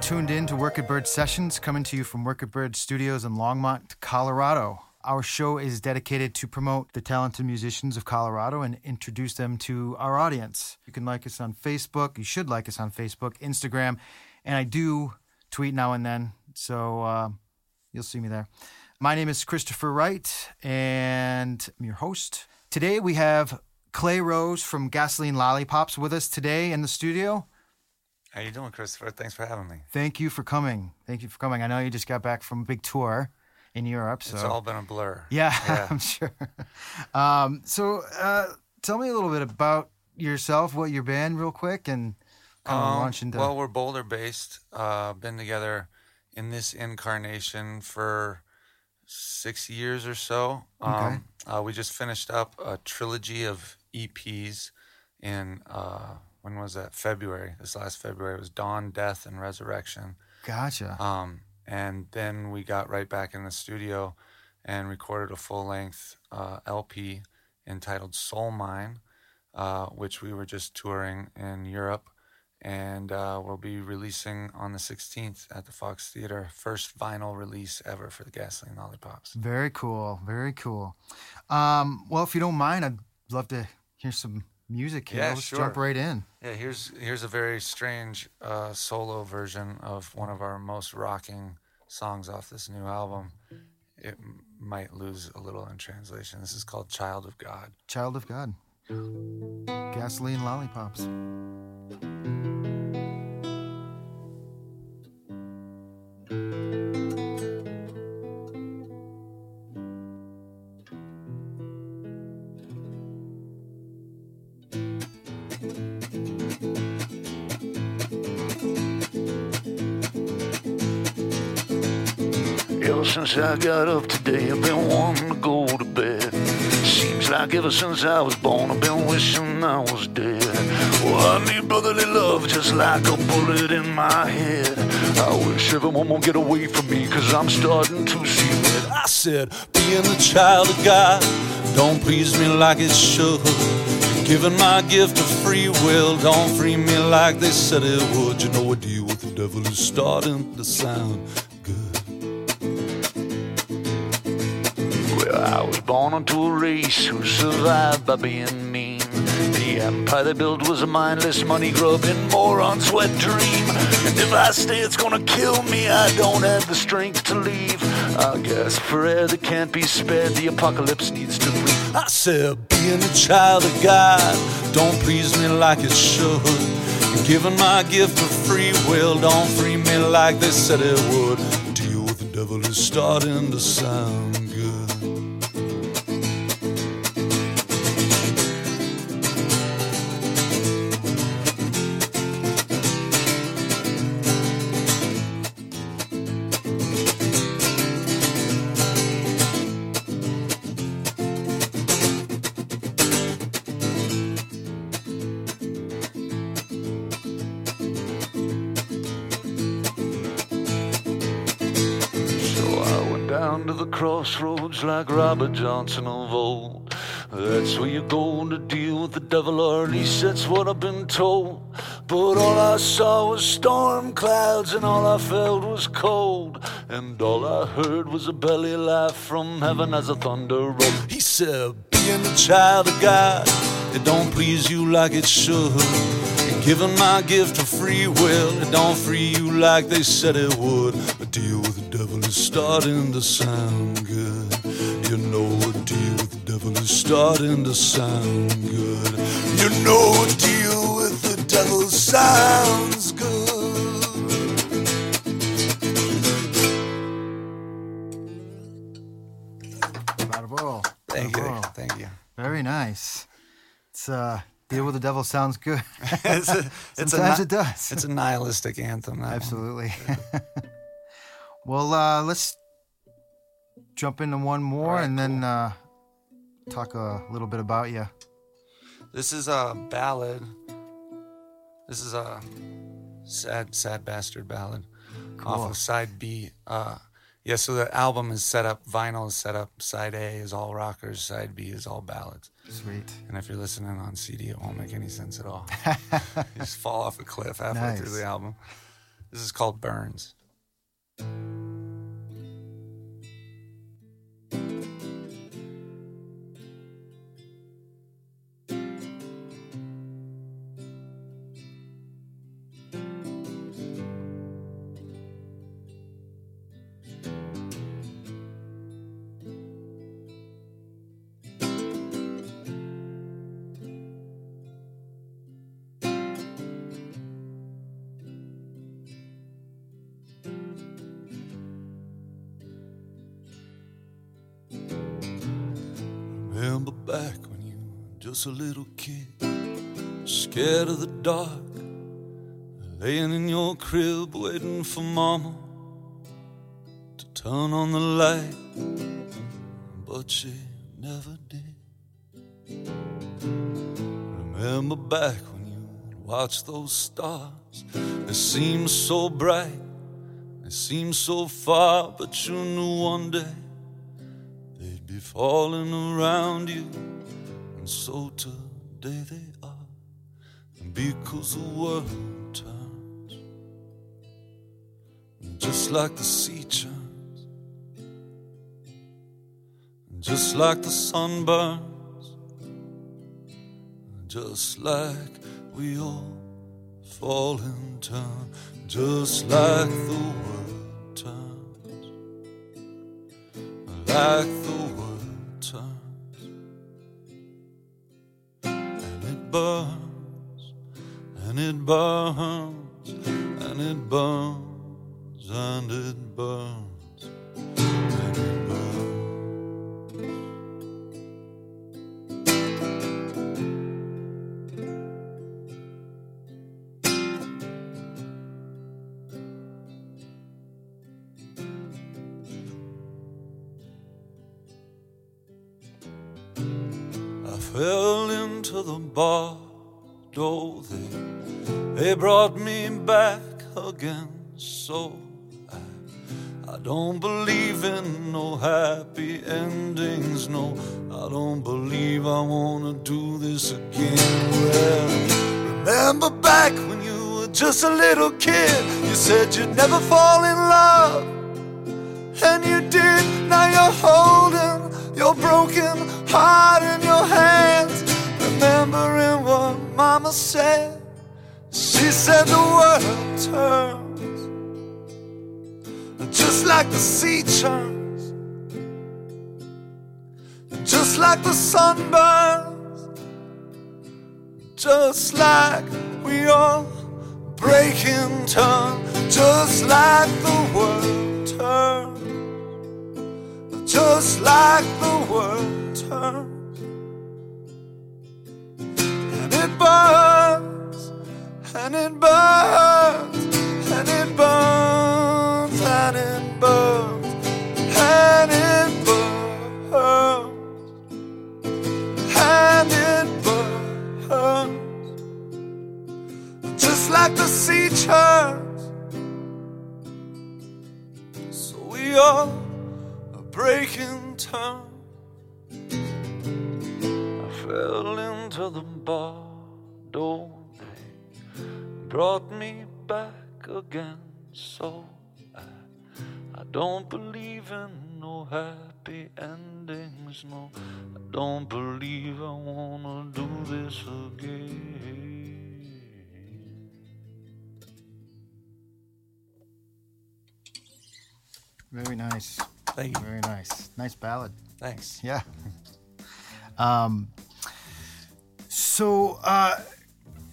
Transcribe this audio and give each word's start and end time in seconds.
tuned 0.00 0.30
in 0.30 0.46
to 0.46 0.56
Work 0.56 0.78
It 0.78 0.88
Bird 0.88 1.06
Sessions, 1.06 1.58
coming 1.58 1.82
to 1.84 1.96
you 1.96 2.04
from 2.04 2.24
Work 2.24 2.42
It 2.42 2.46
Bird 2.46 2.74
Studios 2.74 3.24
in 3.26 3.32
Longmont, 3.32 4.00
Colorado. 4.00 4.80
Our 5.04 5.22
show 5.22 5.58
is 5.58 5.78
dedicated 5.80 6.34
to 6.36 6.46
promote 6.46 6.94
the 6.94 7.02
talented 7.02 7.44
musicians 7.44 7.98
of 7.98 8.06
Colorado 8.06 8.62
and 8.62 8.78
introduce 8.82 9.34
them 9.34 9.58
to 9.58 9.96
our 9.98 10.18
audience. 10.18 10.78
You 10.86 10.92
can 10.92 11.04
like 11.04 11.26
us 11.26 11.38
on 11.38 11.52
Facebook. 11.52 12.16
You 12.16 12.24
should 12.24 12.48
like 12.48 12.66
us 12.66 12.80
on 12.80 12.90
Facebook, 12.90 13.36
Instagram, 13.40 13.98
and 14.42 14.56
I 14.56 14.64
do 14.64 15.12
tweet 15.50 15.74
now 15.74 15.92
and 15.92 16.04
then, 16.04 16.32
so 16.54 17.02
uh, 17.02 17.28
you'll 17.92 18.02
see 18.02 18.20
me 18.20 18.28
there. 18.28 18.48
My 19.00 19.14
name 19.14 19.28
is 19.28 19.44
Christopher 19.44 19.92
Wright, 19.92 20.48
and 20.62 21.68
I'm 21.78 21.84
your 21.84 21.96
host. 21.96 22.46
Today 22.70 23.00
we 23.00 23.14
have 23.14 23.60
Clay 23.92 24.22
Rose 24.22 24.62
from 24.62 24.88
Gasoline 24.88 25.34
Lollipops 25.34 25.98
with 25.98 26.14
us 26.14 26.26
today 26.26 26.72
in 26.72 26.80
the 26.80 26.88
studio. 26.88 27.46
How 28.30 28.42
you 28.42 28.52
doing, 28.52 28.70
Christopher? 28.70 29.10
Thanks 29.10 29.34
for 29.34 29.44
having 29.44 29.68
me. 29.68 29.82
Thank 29.90 30.20
you 30.20 30.30
for 30.30 30.44
coming. 30.44 30.92
Thank 31.04 31.22
you 31.22 31.28
for 31.28 31.38
coming. 31.38 31.62
I 31.62 31.66
know 31.66 31.80
you 31.80 31.90
just 31.90 32.06
got 32.06 32.22
back 32.22 32.44
from 32.44 32.62
a 32.62 32.64
big 32.64 32.80
tour 32.80 33.28
in 33.74 33.86
Europe. 33.86 34.22
So 34.22 34.36
it's 34.36 34.44
all 34.44 34.60
been 34.60 34.76
a 34.76 34.82
blur. 34.82 35.24
Yeah, 35.30 35.52
yeah. 35.68 35.88
I'm 35.90 35.98
sure. 35.98 36.32
Um, 37.12 37.62
so 37.64 38.02
uh, 38.20 38.46
tell 38.82 38.98
me 38.98 39.08
a 39.08 39.12
little 39.12 39.30
bit 39.30 39.42
about 39.42 39.90
yourself, 40.16 40.76
what 40.76 40.92
your 40.92 41.02
band, 41.02 41.40
real 41.40 41.50
quick, 41.50 41.88
and 41.88 42.14
kind 42.64 42.80
of 42.80 42.86
um, 42.86 42.98
launch 43.00 43.22
into. 43.22 43.36
Well, 43.36 43.56
we're 43.56 43.66
Boulder 43.66 44.04
based. 44.04 44.60
Uh, 44.72 45.12
been 45.12 45.36
together 45.36 45.88
in 46.36 46.50
this 46.50 46.72
incarnation 46.72 47.80
for 47.80 48.42
six 49.06 49.68
years 49.68 50.06
or 50.06 50.14
so. 50.14 50.66
Okay. 50.80 50.92
Um, 50.92 51.24
uh, 51.48 51.62
we 51.62 51.72
just 51.72 51.92
finished 51.92 52.30
up 52.30 52.54
a 52.64 52.78
trilogy 52.84 53.44
of 53.44 53.76
EPs 53.92 54.70
in 55.20 55.62
uh, 55.66 56.14
when 56.42 56.56
was 56.56 56.74
that? 56.74 56.94
February. 56.94 57.54
This 57.60 57.76
last 57.76 57.98
February 57.98 58.34
it 58.34 58.40
was 58.40 58.50
Dawn, 58.50 58.90
Death, 58.90 59.26
and 59.26 59.40
Resurrection. 59.40 60.16
Gotcha. 60.46 61.00
Um, 61.02 61.40
and 61.66 62.06
then 62.12 62.50
we 62.50 62.64
got 62.64 62.90
right 62.90 63.08
back 63.08 63.34
in 63.34 63.44
the 63.44 63.50
studio 63.50 64.14
and 64.64 64.88
recorded 64.88 65.32
a 65.32 65.36
full 65.36 65.66
length 65.66 66.16
uh, 66.32 66.58
LP 66.66 67.22
entitled 67.66 68.14
Soul 68.14 68.50
Mine, 68.50 69.00
uh, 69.54 69.86
which 69.86 70.22
we 70.22 70.32
were 70.32 70.46
just 70.46 70.74
touring 70.74 71.28
in 71.36 71.64
Europe. 71.64 72.08
And 72.62 73.10
uh, 73.10 73.40
we'll 73.42 73.56
be 73.56 73.80
releasing 73.80 74.50
on 74.54 74.72
the 74.72 74.78
16th 74.78 75.46
at 75.54 75.64
the 75.64 75.72
Fox 75.72 76.12
Theater. 76.12 76.50
First 76.54 76.98
vinyl 76.98 77.34
release 77.34 77.80
ever 77.86 78.10
for 78.10 78.22
the 78.24 78.30
Gasoline 78.30 78.76
Lollipops. 78.76 79.32
Very 79.32 79.70
cool. 79.70 80.20
Very 80.26 80.52
cool. 80.52 80.94
Um, 81.48 82.04
well, 82.10 82.22
if 82.22 82.34
you 82.34 82.40
don't 82.40 82.56
mind, 82.56 82.84
I'd 82.84 82.98
love 83.32 83.48
to 83.48 83.66
hear 83.96 84.12
some 84.12 84.44
music 84.70 85.08
here. 85.08 85.20
Yeah, 85.20 85.28
Let's 85.30 85.42
sure. 85.42 85.58
jump 85.58 85.76
right 85.76 85.96
in. 85.96 86.24
Yeah, 86.42 86.52
here's 86.52 86.92
here's 86.98 87.22
a 87.22 87.28
very 87.28 87.60
strange 87.60 88.28
uh, 88.40 88.72
solo 88.72 89.24
version 89.24 89.78
of 89.82 90.14
one 90.14 90.30
of 90.30 90.40
our 90.40 90.58
most 90.58 90.94
rocking 90.94 91.58
songs 91.88 92.28
off 92.28 92.48
this 92.48 92.68
new 92.68 92.86
album. 92.86 93.32
It 93.98 94.16
m- 94.18 94.40
might 94.58 94.94
lose 94.94 95.30
a 95.34 95.40
little 95.40 95.66
in 95.66 95.76
translation. 95.76 96.40
This 96.40 96.52
is 96.54 96.64
called 96.64 96.88
"Child 96.88 97.26
of 97.26 97.36
God." 97.36 97.72
Child 97.88 98.16
of 98.16 98.26
God. 98.26 98.54
Gasoline 99.94 100.42
Lollipops. 100.44 101.06
Since 123.30 123.44
I 123.44 123.56
got 123.56 123.86
up 123.86 124.08
today, 124.08 124.50
I've 124.50 124.60
been 124.60 124.88
wanting 124.88 125.28
to 125.28 125.34
go 125.36 125.64
to 125.64 125.84
bed. 125.84 126.32
Seems 126.84 127.30
like 127.30 127.54
ever 127.54 127.70
since 127.70 128.04
I 128.04 128.20
was 128.20 128.34
born, 128.34 128.72
I've 128.72 128.80
been 128.80 129.06
wishing 129.06 129.62
I 129.62 129.78
was 129.78 130.08
dead. 130.08 130.42
Oh, 131.04 131.38
I 131.38 131.44
need 131.44 131.68
brotherly 131.68 132.06
love 132.06 132.48
just 132.48 132.74
like 132.74 133.06
a 133.06 133.16
bullet 133.30 133.70
in 133.70 133.88
my 133.94 134.26
head. 134.26 134.76
I 135.18 135.36
wish 135.46 135.72
everyone 135.72 136.08
would 136.08 136.22
get 136.22 136.34
away 136.34 136.66
from 136.66 136.90
me, 136.90 137.06
cause 137.06 137.32
I'm 137.32 137.48
starting 137.48 138.04
to 138.04 138.26
see 138.26 138.50
red. 138.50 138.90
I 138.90 139.06
said, 139.06 139.54
being 139.72 140.06
a 140.06 140.18
child 140.18 140.68
of 140.68 140.84
God 140.84 141.22
don't 141.76 142.02
please 142.02 142.36
me 142.36 142.48
like 142.48 142.78
it 142.80 142.90
should. 142.90 143.40
Giving 144.26 144.56
my 144.58 144.82
gift 144.88 145.18
of 145.20 145.26
free 145.44 145.68
will 145.84 146.16
don't 146.16 146.50
free 146.56 146.76
me 146.76 146.98
like 146.98 147.38
they 147.38 147.50
said 147.50 147.82
it 147.84 148.02
would. 148.16 148.42
You 148.42 148.48
know, 148.50 148.72
a 148.72 148.76
deal 148.76 149.04
with 149.04 149.20
the 149.20 149.30
devil 149.30 149.64
is 149.66 149.78
starting 149.78 150.56
to 150.56 150.64
sound 150.64 151.20
born 155.90 156.14
into 156.14 156.40
a 156.44 156.52
race 156.52 157.04
who 157.04 157.20
survived 157.24 158.06
by 158.06 158.14
being 158.14 158.70
mean. 158.70 159.00
The 159.58 159.80
empire 159.82 160.22
they 160.22 160.34
built 160.34 160.68
was 160.68 160.82
a 160.82 160.86
mindless, 160.86 161.42
money 161.42 161.72
grubbing, 161.72 162.28
moron's 162.28 162.92
wet 162.92 163.10
dream. 163.18 163.64
And 164.06 164.16
if 164.16 164.32
I 164.32 164.52
stay, 164.52 164.78
it's 164.82 164.96
gonna 164.96 165.20
kill 165.24 165.60
me. 165.64 165.88
I 165.88 166.14
don't 166.14 166.44
have 166.44 166.64
the 166.68 166.76
strength 166.76 167.24
to 167.24 167.34
leave. 167.34 167.82
I 168.16 168.40
guess 168.40 168.78
for 168.78 169.04
air 169.04 169.26
that 169.26 169.42
can't 169.42 169.72
be 169.72 169.82
spared, 169.82 170.34
the 170.34 170.46
apocalypse 170.46 171.10
needs 171.10 171.38
to 171.38 171.50
breathe. 171.50 171.96
I 171.96 172.06
said, 172.06 172.68
being 172.68 173.02
a 173.02 173.12
child 173.12 173.64
of 173.64 173.82
God 173.82 174.36
don't 174.72 174.96
please 175.02 175.36
me 175.40 175.48
like 175.48 175.80
it 175.80 175.90
should. 175.90 176.40
And 177.16 177.26
Giving 177.26 177.56
my 177.56 177.82
gift 177.82 178.16
of 178.22 178.30
free 178.46 178.70
will 178.88 179.18
don't 179.18 179.48
free 179.58 179.76
me 179.76 179.96
like 179.96 180.38
they 180.38 180.52
said 180.52 180.78
it 180.82 181.00
would. 181.12 181.38
Deal 181.74 182.04
with 182.04 182.20
the 182.20 182.30
devil 182.32 182.64
is 182.64 182.76
starting 182.76 183.50
to 183.50 183.58
sound 183.58 184.49
down 213.60 213.66
to 213.66 213.84
the 213.84 213.90
crossroads 213.90 214.82
like 214.84 215.10
Robert 215.10 215.52
Johnson 215.52 216.06
of 216.06 216.32
old. 216.32 216.94
That's 217.32 217.78
where 217.78 217.88
you're 217.88 218.08
go 218.08 218.48
to 218.48 218.58
deal 218.58 219.02
with 219.02 219.12
the 219.12 219.20
devil, 219.20 219.60
or 219.60 219.84
at 219.84 219.90
least 219.90 220.22
that's 220.22 220.46
what 220.46 220.68
I've 220.68 220.80
been 220.80 221.06
told. 221.06 221.62
But 222.06 222.38
all 222.38 222.58
I 222.58 222.76
saw 222.76 223.30
was 223.30 223.44
storm 223.44 224.12
clouds, 224.12 224.74
and 224.74 224.84
all 224.84 225.06
I 225.06 225.18
felt 225.18 225.64
was 225.64 225.86
cold. 225.86 226.64
And 226.88 227.20
all 227.20 227.44
I 227.44 227.66
heard 227.66 228.08
was 228.08 228.28
a 228.28 228.32
belly 228.32 228.76
laugh 228.76 229.16
from 229.16 229.60
heaven 229.60 229.94
as 229.94 230.06
the 230.06 230.16
thunder 230.16 230.70
rolled. 230.70 231.10
He 231.10 231.20
said, 231.20 231.90
being 231.90 232.24
a 232.26 232.36
child 232.36 232.88
of 232.88 233.00
God, 233.00 233.46
it 233.94 234.04
don't 234.04 234.32
please 234.32 234.70
you 234.70 234.90
like 234.90 235.12
it 235.12 235.26
should. 235.26 236.29
Giving 236.70 236.96
my 237.00 237.20
gift 237.22 237.58
of 237.58 237.68
free 237.68 238.06
will, 238.06 238.62
it 238.62 238.70
don't 238.70 238.96
free 238.96 239.34
you 239.36 239.50
like 239.50 239.88
they 239.88 240.04
said 240.04 240.36
it 240.36 240.54
would. 240.54 240.94
A 241.20 241.26
deal 241.26 241.58
with 241.58 241.74
the 241.74 241.98
devil 241.98 242.18
is 242.24 242.36
starting 242.36 243.10
to 243.12 243.20
sound 243.20 244.06
good. 244.06 244.46
You 245.10 245.16
know, 245.16 245.46
a 245.46 245.72
deal 245.82 246.14
with 246.14 246.30
the 246.30 246.40
devil 246.44 246.70
is 246.78 246.88
starting 246.88 247.64
to 247.64 247.74
sound 247.74 248.50
good. 248.70 249.18
You 249.58 249.68
know, 249.82 250.14
a 250.22 250.26
deal 250.38 250.94
with 250.94 251.20
the 251.22 251.42
devil 251.48 251.82
sounds 251.88 253.10
good. 253.10 253.50
Bravo. 260.30 260.82
Thank 261.08 261.36
you, 261.36 261.60
thank 261.74 261.98
you. 261.98 262.06
Very 262.36 262.62
nice. 262.62 263.26
It's 263.90 264.08
uh, 264.08 264.42
Deal 264.70 264.84
with 264.84 264.94
the 264.94 265.00
Devil 265.00 265.24
sounds 265.24 265.56
good. 265.56 265.82
it's 266.24 266.48
a, 266.48 266.70
it's 266.96 267.10
Sometimes 267.10 267.38
ni- 267.38 267.42
it 267.42 267.48
does. 267.48 267.90
It's 267.92 268.04
a 268.04 268.08
nihilistic 268.08 268.78
anthem. 268.78 269.22
Absolutely. 269.22 269.92
well, 271.66 271.92
uh, 271.92 272.22
let's 272.22 272.56
jump 273.96 274.20
into 274.20 274.38
one 274.38 274.62
more 274.62 274.94
right, 274.94 275.04
and 275.04 275.18
then 275.18 275.42
uh, 275.42 275.72
talk 276.70 276.94
a 276.94 277.20
little 277.32 277.48
bit 277.48 277.58
about 277.58 277.90
you. 277.90 278.08
This 279.12 279.32
is 279.32 279.48
a 279.48 279.74
ballad. 279.90 280.40
This 281.88 282.00
is 282.04 282.14
a 282.14 282.40
sad, 283.24 283.74
sad 283.74 284.04
bastard 284.04 284.46
ballad 284.46 284.86
Cool. 285.36 285.48
off 285.52 285.70
of 285.70 285.76
side 285.76 286.16
B. 286.20 286.50
Uh, 286.64 286.96
yeah, 287.44 287.56
so 287.56 287.74
the 287.74 287.94
album 287.94 288.30
is 288.30 288.44
set 288.44 288.66
up. 288.66 288.84
Vinyl 288.86 289.28
is 289.28 289.34
set 289.34 289.56
up. 289.56 289.80
Side 289.80 290.14
A 290.14 290.34
is 290.36 290.52
all 290.52 290.74
rockers. 290.74 291.22
Side 291.22 291.54
B 291.54 291.64
is 291.64 291.86
all 291.86 292.02
ballads. 292.02 292.50
Sweet. 292.68 293.10
And 293.28 293.36
if 293.36 293.48
you're 293.48 293.56
listening 293.56 293.98
on 293.98 294.14
CD, 294.14 294.48
it 294.50 294.60
won't 294.60 294.76
make 294.76 294.92
any 294.92 295.08
sense 295.08 295.40
at 295.40 295.46
all. 295.46 295.66
you 296.12 296.44
just 296.58 296.76
fall 296.76 297.02
off 297.02 297.18
a 297.18 297.24
cliff 297.24 297.58
halfway 297.58 297.96
through 297.96 298.16
the 298.16 298.24
album. 298.24 298.54
This 299.30 299.40
is 299.40 299.52
called 299.52 299.80
Burns. 299.80 300.34
Back 337.10 337.34
when 337.50 337.60
you 337.66 337.76
were 337.76 338.20
just 338.20 338.46
a 338.46 338.50
little 338.50 338.86
kid, 338.96 339.26
scared 340.24 340.86
of 340.86 341.00
the 341.00 341.08
dark, 341.22 341.66
laying 343.00 343.32
in 343.34 343.48
your 343.48 343.74
crib 343.74 344.36
waiting 344.36 344.84
for 344.84 345.00
mama 345.00 345.52
to 347.18 347.26
turn 347.34 347.72
on 347.72 347.90
the 347.90 347.98
light, 347.98 348.54
but 350.06 350.30
she 350.30 350.54
never 351.00 351.36
did. 351.48 351.74
Remember 354.54 354.94
back 354.94 355.40
when 355.52 355.66
you 355.66 355.88
watched 356.24 356.64
those 356.66 356.92
stars, 356.92 357.84
they 358.26 358.32
seemed 358.32 358.88
so 358.88 359.28
bright, 359.28 359.82
they 360.62 360.70
seemed 360.70 361.16
so 361.16 361.48
far, 361.48 362.14
but 362.16 362.46
you 362.46 362.54
knew 362.54 363.02
one 363.02 363.32
day 363.32 363.54
falling 365.32 365.92
around 365.94 366.68
you, 366.68 366.84
and 367.78 367.88
so 367.88 368.30
today 368.30 369.22
they 369.30 369.46
are. 369.62 369.86
Because 370.92 371.54
the 371.54 371.68
world 371.80 372.52
turns, 372.52 373.34
just 375.58 375.92
like 375.92 376.16
the 376.16 376.24
sea 376.24 376.64
turns, 376.64 377.46
just 380.18 380.56
like 380.56 380.82
the 380.82 380.90
sun 380.90 381.44
burns, 381.44 382.34
just 384.26 384.80
like 384.80 385.34
we 385.72 385.96
all 386.00 386.26
fall 387.20 387.56
in 387.58 387.98
turn, 388.00 388.50
just 388.88 389.48
like 389.48 389.88
the 389.88 390.24
world 390.42 391.16
turns. 391.16 392.06
Like 394.08 394.52
the 394.66 394.79
burns 399.50 400.72
and 401.46 401.58
it 401.58 401.84
burns 401.84 403.08
and 403.08 403.80
it 403.80 404.08
burns 404.08 405.50
and 405.50 405.90
it 405.90 406.36
burns 406.36 406.89
They, 431.94 432.14
brought 432.14 432.56
me 432.56 432.88
back 432.88 433.42
again. 433.76 434.28
So 434.56 435.16
I, 435.72 436.74
I 436.74 436.78
don't 436.78 437.18
believe 437.18 437.84
in 437.84 438.32
no 438.32 438.56
happy 438.56 439.42
endings. 439.44 440.48
No, 440.48 440.76
I 441.10 441.28
don't 441.28 441.62
believe 441.62 442.26
I 442.26 442.40
wanna 442.40 442.94
do 443.04 443.38
this 443.38 443.72
again. 443.72 444.16
Well, 444.64 445.78
remember 445.78 446.30
back 446.30 446.72
when 446.88 447.02
you 447.02 447.36
were 447.36 447.48
just 447.48 447.84
a 447.84 447.90
little 447.90 448.30
kid? 448.32 448.84
You 449.08 449.14
said 449.14 449.54
you'd 449.54 449.76
never 449.76 450.00
fall 450.00 450.44
in 450.44 450.56
love. 450.56 451.40
And 452.42 452.64
you 452.64 452.80
did, 452.88 453.48
now 453.48 453.66
you're 453.68 453.94
holding 454.00 455.16
your 455.16 455.34
broken 455.34 456.08
heart 456.28 456.82
in 456.82 457.02
your 457.02 457.24
hands. 457.26 458.02
Remembering 458.40 459.44
what 459.44 459.78
Mama 459.94 460.32
said. 460.32 460.99
She 462.00 462.10
said 462.10 462.46
the 462.46 462.56
world 462.56 463.38
turns, 463.52 464.40
just 466.36 466.64
like 466.64 466.88
the 466.90 466.96
sea 466.96 467.42
turns, 467.42 468.32
just 470.90 471.18
like 471.18 471.42
the 471.42 471.52
sun 471.52 472.10
burns, 472.10 473.20
just 474.76 475.34
like 475.34 475.84
we 476.24 476.46
all 476.46 476.86
break 477.56 478.06
in 478.06 478.46
turn, 478.46 479.04
just 479.28 479.84
like 479.84 480.30
the 480.46 480.70
world 480.74 481.46
turns 481.58 482.20
just 483.86 484.40
like 484.40 484.84
the 485.00 485.26
world 485.30 485.96
turns. 485.96 486.80
And 488.88 489.52
it 489.52 489.78
burns, 489.78 490.19
and 491.92 492.14
it 492.14 492.20
burns, 492.20 493.90
and 493.90 494.08
it 494.08 494.36
burns, 494.36 495.80
and 495.80 496.16
it 496.16 496.60
burns, 496.60 497.26
and 497.96 498.50
it 498.52 499.04
burns, 499.04 500.62
and 502.36 502.92
it 502.92 503.26
burns, 504.28 505.22
just 506.80 507.10
like 507.10 507.34
the 507.34 507.46
sea 507.46 507.88
churns. 507.88 508.82
So 511.50 511.76
we 511.90 512.14
all 512.16 512.52
are 513.34 513.42
breaking 513.50 514.36
turn. 514.36 514.82
I 515.82 517.50
fell 517.66 518.18
into 518.18 518.70
the 518.70 518.82
bar 519.04 519.42
door. 520.12 520.59
Brought 522.10 522.50
me 522.50 522.86
back 523.06 523.68
again. 523.68 524.18
So 524.52 525.04
I, 525.54 525.62
I 526.56 526.64
don't 526.72 527.08
believe 527.08 527.70
in 527.70 528.18
no 528.18 528.48
happy 528.50 529.28
endings. 529.38 530.44
No, 530.44 530.72
I 530.74 531.20
don't 531.30 531.68
believe 531.68 532.42
I 532.42 532.50
wanna 532.50 533.30
do 533.30 533.48
this 533.64 534.02
again. 534.02 534.90
Very 541.92 542.16
nice. 542.16 542.58
Thank 542.86 543.18
you. 543.18 543.24
Very 543.24 543.40
nice. 543.42 543.90
Nice 543.96 544.16
ballad. 544.16 544.50
Thanks. 544.78 545.20
Yeah. 545.22 545.42
Um, 546.78 547.28
so, 548.68 549.38
uh, 549.44 549.78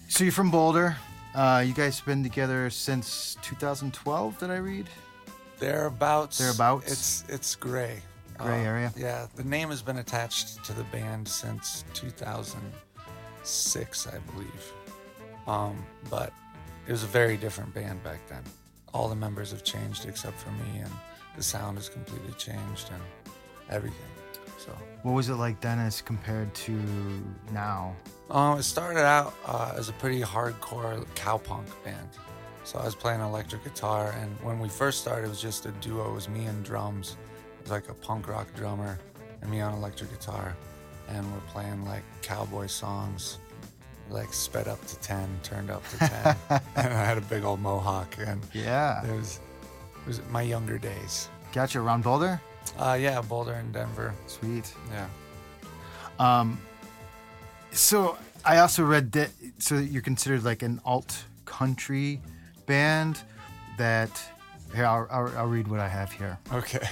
so 0.08 0.24
you're 0.24 0.32
from 0.32 0.50
Boulder. 0.50 0.98
Uh, 1.38 1.60
you 1.60 1.72
guys 1.72 1.98
have 1.98 2.04
been 2.04 2.22
together 2.24 2.68
since 2.68 3.36
2012. 3.42 4.40
Did 4.40 4.50
I 4.50 4.56
read? 4.56 4.88
Thereabouts. 5.60 6.38
Thereabouts? 6.38 6.90
It's 6.90 7.24
it's 7.28 7.54
gray. 7.54 8.02
Gray 8.38 8.64
area? 8.64 8.92
Yeah, 8.96 9.28
the 9.36 9.44
name 9.44 9.68
has 9.68 9.80
been 9.80 9.98
attached 9.98 10.64
to 10.64 10.72
the 10.72 10.82
band 10.84 11.28
since 11.28 11.84
2006, 11.94 14.06
I 14.08 14.18
believe. 14.32 14.72
Um, 15.46 15.86
but 16.10 16.32
it 16.88 16.90
was 16.90 17.04
a 17.04 17.06
very 17.06 17.36
different 17.36 17.72
band 17.72 18.02
back 18.02 18.18
then. 18.28 18.42
All 18.92 19.08
the 19.08 19.14
members 19.14 19.52
have 19.52 19.62
changed 19.62 20.06
except 20.06 20.40
for 20.40 20.50
me, 20.50 20.80
and 20.80 20.90
the 21.36 21.42
sound 21.44 21.78
has 21.78 21.88
completely 21.88 22.32
changed 22.32 22.90
and 22.92 23.00
everything. 23.70 24.10
So 24.58 24.76
What 25.02 25.12
was 25.12 25.28
it 25.28 25.34
like 25.34 25.60
then 25.60 25.78
as 25.78 26.02
compared 26.02 26.52
to 26.66 26.72
now? 27.52 27.94
Um, 28.30 28.58
it 28.58 28.64
started 28.64 29.04
out 29.04 29.32
uh, 29.46 29.72
as 29.76 29.88
a 29.88 29.92
pretty 29.94 30.20
hardcore 30.20 31.04
cowpunk 31.14 31.66
band. 31.84 32.08
So 32.64 32.78
I 32.78 32.84
was 32.84 32.94
playing 32.94 33.20
electric 33.20 33.64
guitar, 33.64 34.14
and 34.20 34.30
when 34.42 34.58
we 34.58 34.68
first 34.68 35.00
started, 35.00 35.24
it 35.26 35.28
was 35.30 35.40
just 35.40 35.64
a 35.64 35.70
duo. 35.80 36.10
It 36.10 36.14
was 36.14 36.28
me 36.28 36.44
and 36.44 36.62
drums. 36.64 37.16
It 37.60 37.62
was 37.62 37.70
like 37.70 37.88
a 37.88 37.94
punk 37.94 38.28
rock 38.28 38.46
drummer 38.54 38.98
and 39.40 39.50
me 39.50 39.60
on 39.62 39.72
electric 39.72 40.10
guitar, 40.10 40.54
and 41.08 41.24
we're 41.32 41.40
playing 41.52 41.84
like 41.86 42.02
cowboy 42.20 42.66
songs 42.66 43.38
like 44.10 44.32
sped 44.34 44.68
up 44.68 44.84
to 44.86 44.98
10, 45.00 45.40
turned 45.42 45.70
up 45.70 45.86
to 45.90 45.98
10. 45.98 46.36
and 46.76 46.92
I 46.94 47.04
had 47.04 47.16
a 47.18 47.22
big 47.22 47.44
old 47.44 47.60
mohawk. 47.60 48.14
And 48.18 48.40
Yeah. 48.52 49.04
it 49.06 49.14
was, 49.14 49.38
it 50.02 50.06
was 50.06 50.20
my 50.30 50.42
younger 50.42 50.78
days. 50.78 51.28
Gotcha. 51.52 51.78
Around 51.80 52.04
Boulder? 52.04 52.40
Uh, 52.78 52.98
yeah, 53.00 53.20
Boulder 53.20 53.52
and 53.52 53.72
Denver. 53.72 54.14
Sweet. 54.26 54.74
Yeah. 54.90 55.08
Um, 56.18 56.58
so 57.70 58.18
I 58.44 58.58
also 58.58 58.82
read 58.82 59.12
that 59.12 59.30
so 59.58 59.76
you're 59.76 60.02
considered 60.02 60.44
like 60.44 60.62
an 60.62 60.80
alt 60.84 61.24
country 61.44 62.20
band 62.66 63.20
that 63.76 64.10
here 64.74 64.84
I'll, 64.84 65.06
I'll, 65.10 65.38
I'll 65.38 65.46
read 65.46 65.68
what 65.68 65.80
I 65.80 65.88
have 65.88 66.12
here. 66.12 66.38
Okay. 66.52 66.86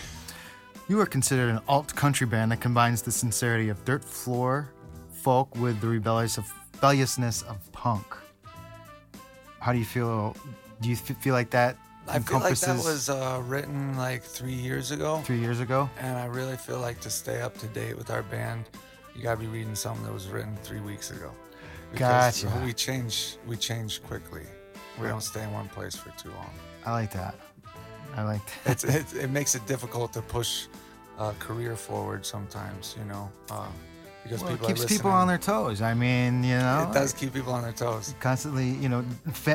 You 0.88 1.00
are 1.00 1.06
considered 1.06 1.50
an 1.50 1.60
alt 1.68 1.94
country 1.94 2.26
band 2.26 2.52
that 2.52 2.60
combines 2.60 3.02
the 3.02 3.10
sincerity 3.10 3.68
of 3.68 3.84
dirt 3.84 4.04
floor 4.04 4.72
folk 5.10 5.54
with 5.56 5.80
the 5.80 5.88
rebellious 5.88 6.38
of, 6.38 6.52
rebelliousness 6.74 7.42
of 7.42 7.56
punk. 7.72 8.04
How 9.60 9.72
do 9.72 9.78
you 9.78 9.84
feel? 9.84 10.36
Do 10.80 10.88
you 10.88 10.94
f- 10.94 11.20
feel 11.20 11.34
like 11.34 11.50
that 11.50 11.76
I 12.08 12.18
feel 12.20 12.38
like 12.40 12.58
that 12.58 12.76
was 12.76 13.08
uh, 13.08 13.42
written 13.46 13.96
like 13.96 14.22
three 14.22 14.52
years 14.52 14.90
ago. 14.90 15.22
three 15.24 15.40
years 15.40 15.60
ago? 15.60 15.90
And 16.00 16.16
I 16.16 16.26
really 16.26 16.56
feel 16.56 16.80
like 16.80 17.00
to 17.00 17.10
stay 17.10 17.42
up 17.42 17.56
to 17.58 17.66
date 17.68 17.96
with 17.96 18.10
our 18.10 18.22
band, 18.22 18.64
you 19.14 19.22
gotta 19.22 19.40
be 19.40 19.46
reading 19.46 19.74
something 19.74 20.04
that 20.04 20.12
was 20.12 20.28
written 20.28 20.56
three 20.62 20.80
weeks 20.80 21.10
ago. 21.10 21.32
Because 21.92 22.42
Gotcha. 22.42 22.64
We 22.64 22.72
change. 22.72 23.36
We 23.46 23.56
change 23.56 24.02
quickly. 24.02 24.42
We 25.00 25.08
don't 25.08 25.22
stay 25.22 25.42
in 25.42 25.52
one 25.52 25.68
place 25.68 25.94
for 25.94 26.10
too 26.10 26.30
long. 26.30 26.50
I 26.84 26.92
like 26.92 27.12
that. 27.12 27.34
I 28.16 28.22
like 28.22 28.42
that. 28.64 28.72
It's, 28.72 28.84
it, 28.84 29.24
it 29.24 29.30
makes 29.30 29.54
it 29.54 29.66
difficult 29.66 30.12
to 30.14 30.22
push 30.22 30.66
a 31.18 31.32
career 31.38 31.76
forward 31.76 32.24
sometimes. 32.24 32.94
You 32.98 33.04
know, 33.04 33.30
uh, 33.50 33.68
because 34.26 34.42
Well, 34.42 34.54
it 34.54 34.62
keeps 34.62 34.84
people 34.84 35.10
on 35.10 35.28
their 35.28 35.38
toes. 35.38 35.80
I 35.80 35.94
mean, 35.94 36.42
you 36.42 36.58
know, 36.58 36.88
It 36.90 36.94
does 36.94 37.12
keep 37.12 37.32
people 37.32 37.52
on 37.52 37.62
their 37.62 37.72
toes. 37.72 38.14
constantly. 38.20 38.70
You 38.70 38.88
know, 38.88 39.04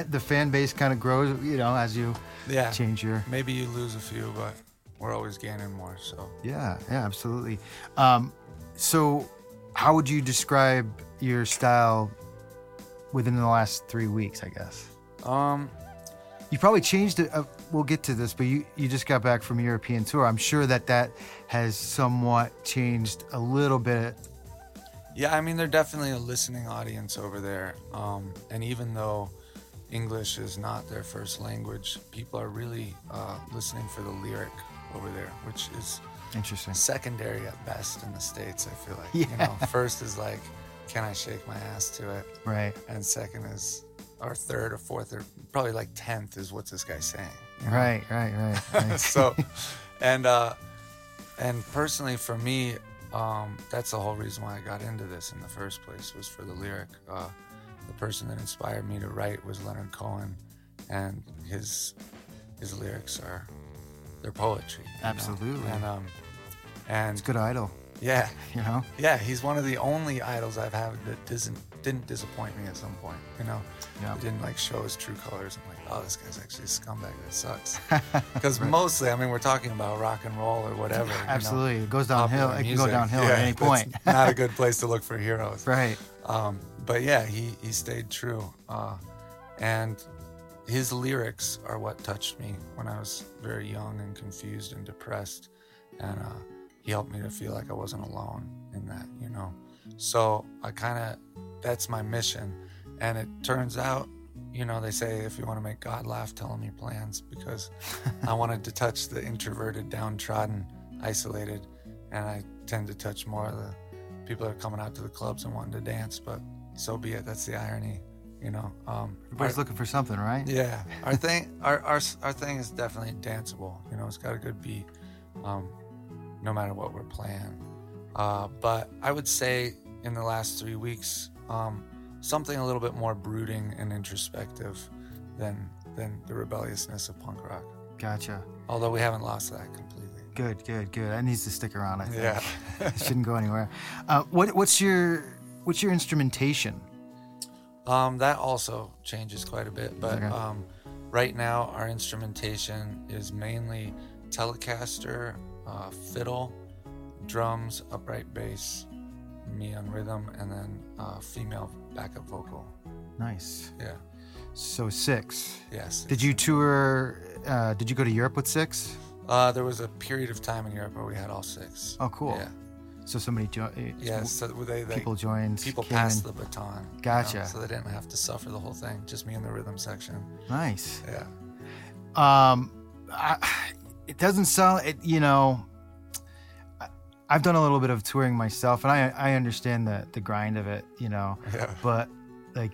the 0.10 0.20
fan 0.20 0.50
base 0.50 0.72
kind 0.74 0.94
of 0.94 1.00
grows. 1.00 1.30
You 1.44 1.58
know, 1.58 1.76
as 1.76 1.96
you 1.96 2.14
Yeah. 2.48 2.72
change 2.72 3.04
your 3.04 3.24
Maybe 3.28 3.52
you 3.52 3.68
lose 3.68 3.96
a 3.96 4.00
few, 4.00 4.34
but 4.36 4.54
we're 5.00 5.14
always 5.14 5.38
gaining 5.38 5.74
more. 5.74 5.98
So 6.02 6.30
Yeah, 6.44 6.78
yeah, 6.90 7.06
absolutely. 7.06 7.60
Um, 7.98 8.32
so, 8.76 9.30
how 9.74 9.94
would 9.94 10.10
you 10.10 10.22
describe 10.22 10.88
your 11.20 11.46
style 11.46 12.10
within 13.14 13.36
the 13.36 13.48
last 13.48 13.88
three 13.88 14.08
weeks? 14.08 14.44
I 14.44 14.50
guess 14.50 14.86
um, 15.26 15.70
you 16.50 16.58
probably 16.58 16.82
changed 16.82 17.20
it. 17.20 17.30
Uh, 17.34 17.44
we'll 17.72 17.84
get 17.84 18.04
to 18.04 18.14
this, 18.14 18.34
but 18.34 18.46
you 18.46 18.66
you 18.76 18.88
just 18.88 19.06
got 19.06 19.22
back 19.22 19.44
from 19.44 19.60
European 19.60 20.04
tour. 20.06 20.26
I'm 20.26 20.38
sure 20.38 20.66
that 20.66 20.88
that 20.88 21.12
has 21.48 21.76
somewhat 21.76 22.52
changed 22.64 23.26
a 23.34 23.40
little 23.40 23.80
bit. 23.80 24.16
Yeah, 25.16 25.36
I 25.36 25.42
mean, 25.42 25.58
they're 25.58 25.68
definitely 25.68 26.12
a 26.12 26.18
listening 26.18 26.68
audience 26.68 27.18
over 27.18 27.40
there. 27.40 27.76
Um, 27.94 28.34
and 28.50 28.64
even 28.64 28.94
though 28.94 29.30
English 29.92 30.38
is 30.38 30.58
not 30.58 30.90
their 30.90 31.04
first 31.04 31.42
language, 31.42 31.98
people 32.12 32.40
are 32.40 32.48
really 32.50 32.96
uh, 33.12 33.38
listening 33.54 33.88
for 33.90 34.02
the 34.02 34.10
lyric 34.10 34.52
over 34.96 35.10
there, 35.12 35.32
which 35.46 35.70
is 35.78 36.00
Interesting. 36.36 36.74
secondary 36.74 37.46
at 37.46 37.66
best 37.66 38.04
in 38.04 38.12
the 38.14 38.20
States, 38.20 38.68
I 38.68 38.74
feel 38.86 38.98
like. 38.98 39.10
Yeah. 39.14 39.32
You 39.32 39.38
know, 39.38 39.68
first 39.68 40.02
is 40.02 40.18
like, 40.18 40.40
can 40.88 41.04
I 41.04 41.14
shake 41.14 41.46
my 41.48 41.56
ass 41.56 41.90
to 41.98 42.10
it? 42.10 42.26
Right. 42.46 42.74
And 42.88 43.06
second 43.06 43.46
is, 43.46 43.84
or 44.22 44.36
third 44.36 44.72
or 44.72 44.78
fourth 44.78 45.14
or 45.14 45.24
probably 45.52 45.72
like 45.72 45.90
tenth 45.96 46.38
is 46.38 46.54
what's 46.54 46.70
this 46.72 46.84
guy 46.84 47.00
saying? 47.00 47.28
you 47.60 47.70
know? 47.70 47.76
Right. 47.76 48.04
Right. 48.10 48.34
Right. 48.34 48.74
right. 48.90 49.00
so 49.00 49.36
and 50.02 50.26
uh 50.28 50.54
and 51.40 51.66
personally 51.72 52.18
for 52.18 52.38
me 52.38 52.76
um 53.14 53.58
that's 53.70 53.92
the 53.92 54.00
whole 54.00 54.16
reason 54.16 54.44
why 54.44 54.56
i 54.58 54.60
got 54.62 54.82
into 54.82 55.04
this 55.06 55.32
in 55.34 55.40
the 55.42 55.48
first 55.48 55.82
place 55.84 56.16
was 56.16 56.28
for 56.28 56.44
the 56.44 56.54
lyric 56.54 56.88
uh 57.10 57.28
the 57.88 57.94
person 57.94 58.28
that 58.28 58.40
inspired 58.40 58.88
me 58.88 59.00
to 59.00 59.08
write 59.10 59.44
was 59.46 59.62
leonard 59.66 59.92
cohen 59.92 60.36
and 60.90 61.22
his 61.48 61.94
his 62.60 62.80
lyrics 62.80 63.20
are 63.20 63.46
they're 64.22 64.32
poetry 64.32 64.84
you 64.86 65.04
know? 65.04 65.10
Absolutely. 65.10 65.70
and 65.72 65.84
um 65.84 66.06
and 66.90 67.12
it's 67.18 67.22
a 67.22 67.26
good 67.26 67.38
idol. 67.38 67.70
yeah 68.02 68.30
You 68.56 68.62
know. 68.62 68.84
yeah 68.98 69.18
he's 69.18 69.44
one 69.44 69.58
of 69.58 69.66
the 69.66 69.78
only 69.78 70.22
idols 70.22 70.58
i've 70.58 70.74
had 70.74 70.94
that 71.06 71.26
doesn't 71.26 71.58
didn't 71.84 72.06
disappoint 72.08 72.56
me 72.60 72.68
at 72.68 72.78
some 72.78 72.94
point 72.96 73.18
you 73.40 73.46
know 73.46 73.60
Yeah. 74.02 74.14
he 74.16 74.22
didn't 74.22 74.42
like 74.42 74.58
show 74.58 74.84
his 74.84 74.96
true 74.96 75.16
colors 75.16 75.58
i'm 75.62 75.70
like 75.76 75.81
oh 75.92 76.02
this 76.02 76.16
guy's 76.16 76.40
actually 76.40 76.64
a 76.64 76.68
scumbag. 76.68 77.14
That 77.24 77.34
sucks. 77.34 77.80
Because 78.34 78.60
mostly 78.60 79.10
i 79.10 79.16
mean 79.16 79.30
we're 79.30 79.40
talking 79.40 79.72
about 79.72 80.00
rock 80.00 80.26
and 80.26 80.36
roll 80.38 80.64
or 80.68 80.76
whatever 80.76 81.06
you 81.06 81.20
know, 81.20 81.26
Absolutely. 81.28 81.78
It 81.84 81.90
goes 81.90 82.08
downhill. 82.08 82.52
It 82.52 82.64
can 82.64 82.76
go 82.78 82.88
downhill 82.88 83.24
Yeah, 83.24 83.32
at 83.32 83.40
any 83.40 83.54
point. 83.68 83.94
not 84.06 84.30
a 84.30 84.34
good 84.42 84.52
place 84.52 84.78
to 84.80 84.88
look 84.88 85.04
for 85.04 85.18
heroes. 85.18 85.68
Right. 85.68 85.98
um, 86.26 86.60
but 86.86 87.02
yeah 87.04 87.26
he 87.26 87.52
he 87.62 87.72
stayed 87.72 88.10
true. 88.10 88.44
Uh, 88.70 88.98
and 89.60 90.04
his 90.68 90.92
lyrics 90.94 91.60
are 91.66 91.78
what 91.80 91.98
touched 92.04 92.40
me 92.40 92.56
when 92.76 92.88
i 92.88 92.98
was 92.98 93.26
very 93.42 93.68
young 93.70 94.00
and 94.00 94.16
confused 94.16 94.74
and 94.74 94.86
depressed. 94.86 95.50
And 96.00 96.18
uh, 96.20 96.40
he 96.84 96.92
helped 96.92 97.12
me 97.12 97.20
to 97.22 97.30
feel 97.30 97.54
like 97.54 97.70
i 97.70 97.74
wasn't 97.74 98.04
alone 98.06 98.50
in 98.74 98.86
that 98.88 99.06
you 99.20 99.30
know. 99.30 99.54
So 99.98 100.46
i 100.64 100.72
kind 100.72 100.98
of 101.04 101.18
that's 101.62 101.90
my 101.90 102.02
mission. 102.02 102.54
And 103.00 103.18
it 103.18 103.28
turns 103.44 103.78
out 103.78 104.08
you 104.54 104.66
know 104.66 104.82
they 104.82 104.92
say 104.92 105.20
if 105.20 105.38
you 105.38 105.46
want 105.46 105.58
to 105.58 105.62
make 105.64 105.80
god 105.80 106.06
laugh 106.06 106.36
tell 106.36 106.54
him 106.54 106.64
your 106.64 106.74
plans 106.74 107.22
because 107.22 107.72
i 108.28 108.34
wanted 108.34 108.64
to 108.64 108.72
touch 108.72 109.08
the 109.08 109.24
introverted 109.24 109.90
downtrodden 109.90 110.66
isolated 111.02 111.68
and 112.12 112.26
i 112.26 112.44
tend 112.66 112.88
to 112.88 112.94
touch 112.94 113.26
more 113.26 113.48
of 113.48 113.56
the 113.56 113.74
people 114.26 114.46
that 114.46 114.52
are 114.52 114.60
coming 114.60 114.80
out 114.80 114.94
to 114.94 115.02
the 115.02 115.10
clubs 115.10 115.46
and 115.46 115.54
wanting 115.54 115.74
to 115.74 115.82
dance 115.82 116.20
but 116.20 116.42
so 116.76 116.98
be 116.98 117.14
it 117.14 117.26
that's 117.26 117.46
the 117.46 117.56
irony 117.56 118.00
you 118.42 118.52
know 118.52 118.72
um 118.88 119.18
Everybody's 119.28 119.58
looking 119.58 119.76
for 119.76 119.86
something, 119.86 120.18
right? 120.18 120.46
yeah, 120.48 120.84
our 121.04 121.16
thing, 121.16 121.58
our, 121.62 121.80
our 121.82 122.02
our 122.22 122.34
thing 122.34 122.58
is 122.58 122.70
definitely 122.70 123.14
danceable. 123.14 123.78
You 123.90 123.98
know, 123.98 124.06
it's 124.08 124.18
got 124.18 124.36
a 124.36 124.38
good 124.38 124.62
beat, 124.62 124.86
um, 125.44 125.70
no 126.44 126.52
matter 126.52 126.74
what 126.74 126.94
we're 126.94 127.04
playing. 127.04 127.64
Uh, 128.16 128.50
but 128.60 128.92
I 129.02 129.12
would 129.14 129.28
say 129.28 129.74
in 130.04 130.14
the 130.14 130.22
last 130.22 130.60
three 130.60 130.76
weeks, 130.76 131.30
um, 131.50 131.84
something 132.22 132.58
a 132.58 132.66
little 132.66 132.80
bit 132.82 132.96
more 132.96 133.14
brooding 133.14 133.74
and 133.78 133.92
introspective 133.92 134.80
than 135.38 135.70
than 135.96 136.22
the 136.28 136.34
rebelliousness 136.34 137.10
of 137.10 137.20
punk 137.20 137.44
rock. 137.44 137.64
Gotcha. 137.98 138.42
Although 138.70 138.90
we 138.92 139.00
haven't 139.00 139.22
lost 139.22 139.52
that 139.52 139.74
completely. 139.74 140.22
Good. 140.36 140.64
Good. 140.66 140.92
Good. 140.92 141.12
That 141.12 141.24
needs 141.26 141.44
to 141.44 141.50
stick 141.50 141.76
around. 141.76 142.02
I 142.02 142.06
think. 142.06 142.24
Yeah. 142.24 142.42
it 142.80 142.98
shouldn't 142.98 143.26
go 143.26 143.36
anywhere. 143.36 143.70
Uh, 144.08 144.24
what 144.32 144.56
what's 144.56 144.80
your 144.80 145.26
what's 145.66 145.84
your 145.84 145.92
instrumentation? 145.92 146.80
Um, 147.88 148.18
that 148.20 148.38
also 148.38 148.94
changes 149.04 149.44
quite 149.44 149.68
a 149.68 149.72
bit, 149.72 150.00
but 150.00 150.18
Okay. 150.18 150.26
um, 150.28 150.64
right 151.10 151.36
now 151.36 151.74
our 151.76 151.90
instrumentation 151.90 153.04
is 153.10 153.34
mainly 153.34 153.94
Telecaster, 154.30 155.36
uh, 155.68 155.90
fiddle, 155.90 156.54
drums, 157.26 157.84
upright 157.92 158.32
bass, 158.34 158.86
me 159.58 159.76
on 159.76 159.90
rhythm, 159.90 160.30
and 160.40 160.52
then 160.52 160.80
uh, 161.00 161.20
female 161.20 161.72
backup 161.96 162.28
vocal. 162.28 162.66
Nice. 163.20 163.72
Yeah. 163.80 163.96
So 164.54 164.90
six. 164.90 165.60
Yes. 165.72 166.04
Did 166.04 166.22
you 166.22 166.34
tour? 166.34 167.22
Uh, 167.46 167.74
did 167.74 167.90
you 167.90 167.96
go 167.96 168.04
to 168.04 168.12
Europe 168.12 168.36
with 168.36 168.48
six? 168.48 168.98
Uh, 169.28 169.52
there 169.52 169.64
was 169.64 169.80
a 169.80 169.88
period 169.88 170.30
of 170.30 170.42
time 170.42 170.66
in 170.66 170.74
Europe 170.74 170.96
where 170.96 171.06
we 171.06 171.16
had 171.16 171.30
all 171.30 171.44
six. 171.44 171.98
Oh, 172.00 172.10
cool. 172.10 172.36
Yeah. 172.38 172.50
So 173.06 173.20
somebody 173.20 173.48
joined. 173.48 173.96
Yeah. 174.00 174.24
So 174.24 174.48
they, 174.48 174.84
they 174.84 174.96
people 174.96 175.16
joined. 175.16 175.62
people 175.62 175.84
passed 175.84 176.26
in. 176.26 176.28
the 176.28 176.44
baton. 176.44 176.84
you 176.84 176.98
know, 176.98 177.02
Gotcha. 177.02 177.46
so 177.46 177.60
they 177.60 177.68
didn't 177.68 177.88
have 177.88 178.08
to 178.10 178.18
suffer 178.18 178.50
the 178.50 178.60
whole 178.60 178.74
thing. 178.74 179.02
Just 179.06 179.26
me 179.26 179.34
in 179.34 179.44
the 179.44 179.52
rhythm 179.52 179.78
section. 179.78 180.24
Nice. 180.50 181.02
Yeah. 181.08 181.26
Um, 182.16 182.72
I, 183.12 183.38
it 184.08 184.18
doesn't 184.18 184.46
sound. 184.46 184.86
It, 184.86 184.98
you 185.04 185.20
know, 185.20 185.66
I've 187.32 187.42
done 187.42 187.56
a 187.56 187.62
little 187.62 187.80
bit 187.80 187.90
of 187.90 188.04
touring 188.04 188.36
myself, 188.36 188.84
and 188.84 188.92
I 188.92 189.14
I 189.18 189.34
understand 189.34 189.88
the 189.88 190.06
the 190.12 190.20
grind 190.20 190.58
of 190.58 190.68
it. 190.68 190.84
You 191.00 191.10
know, 191.10 191.38
Yeah. 191.54 191.74
but 191.82 192.10
like 192.56 192.74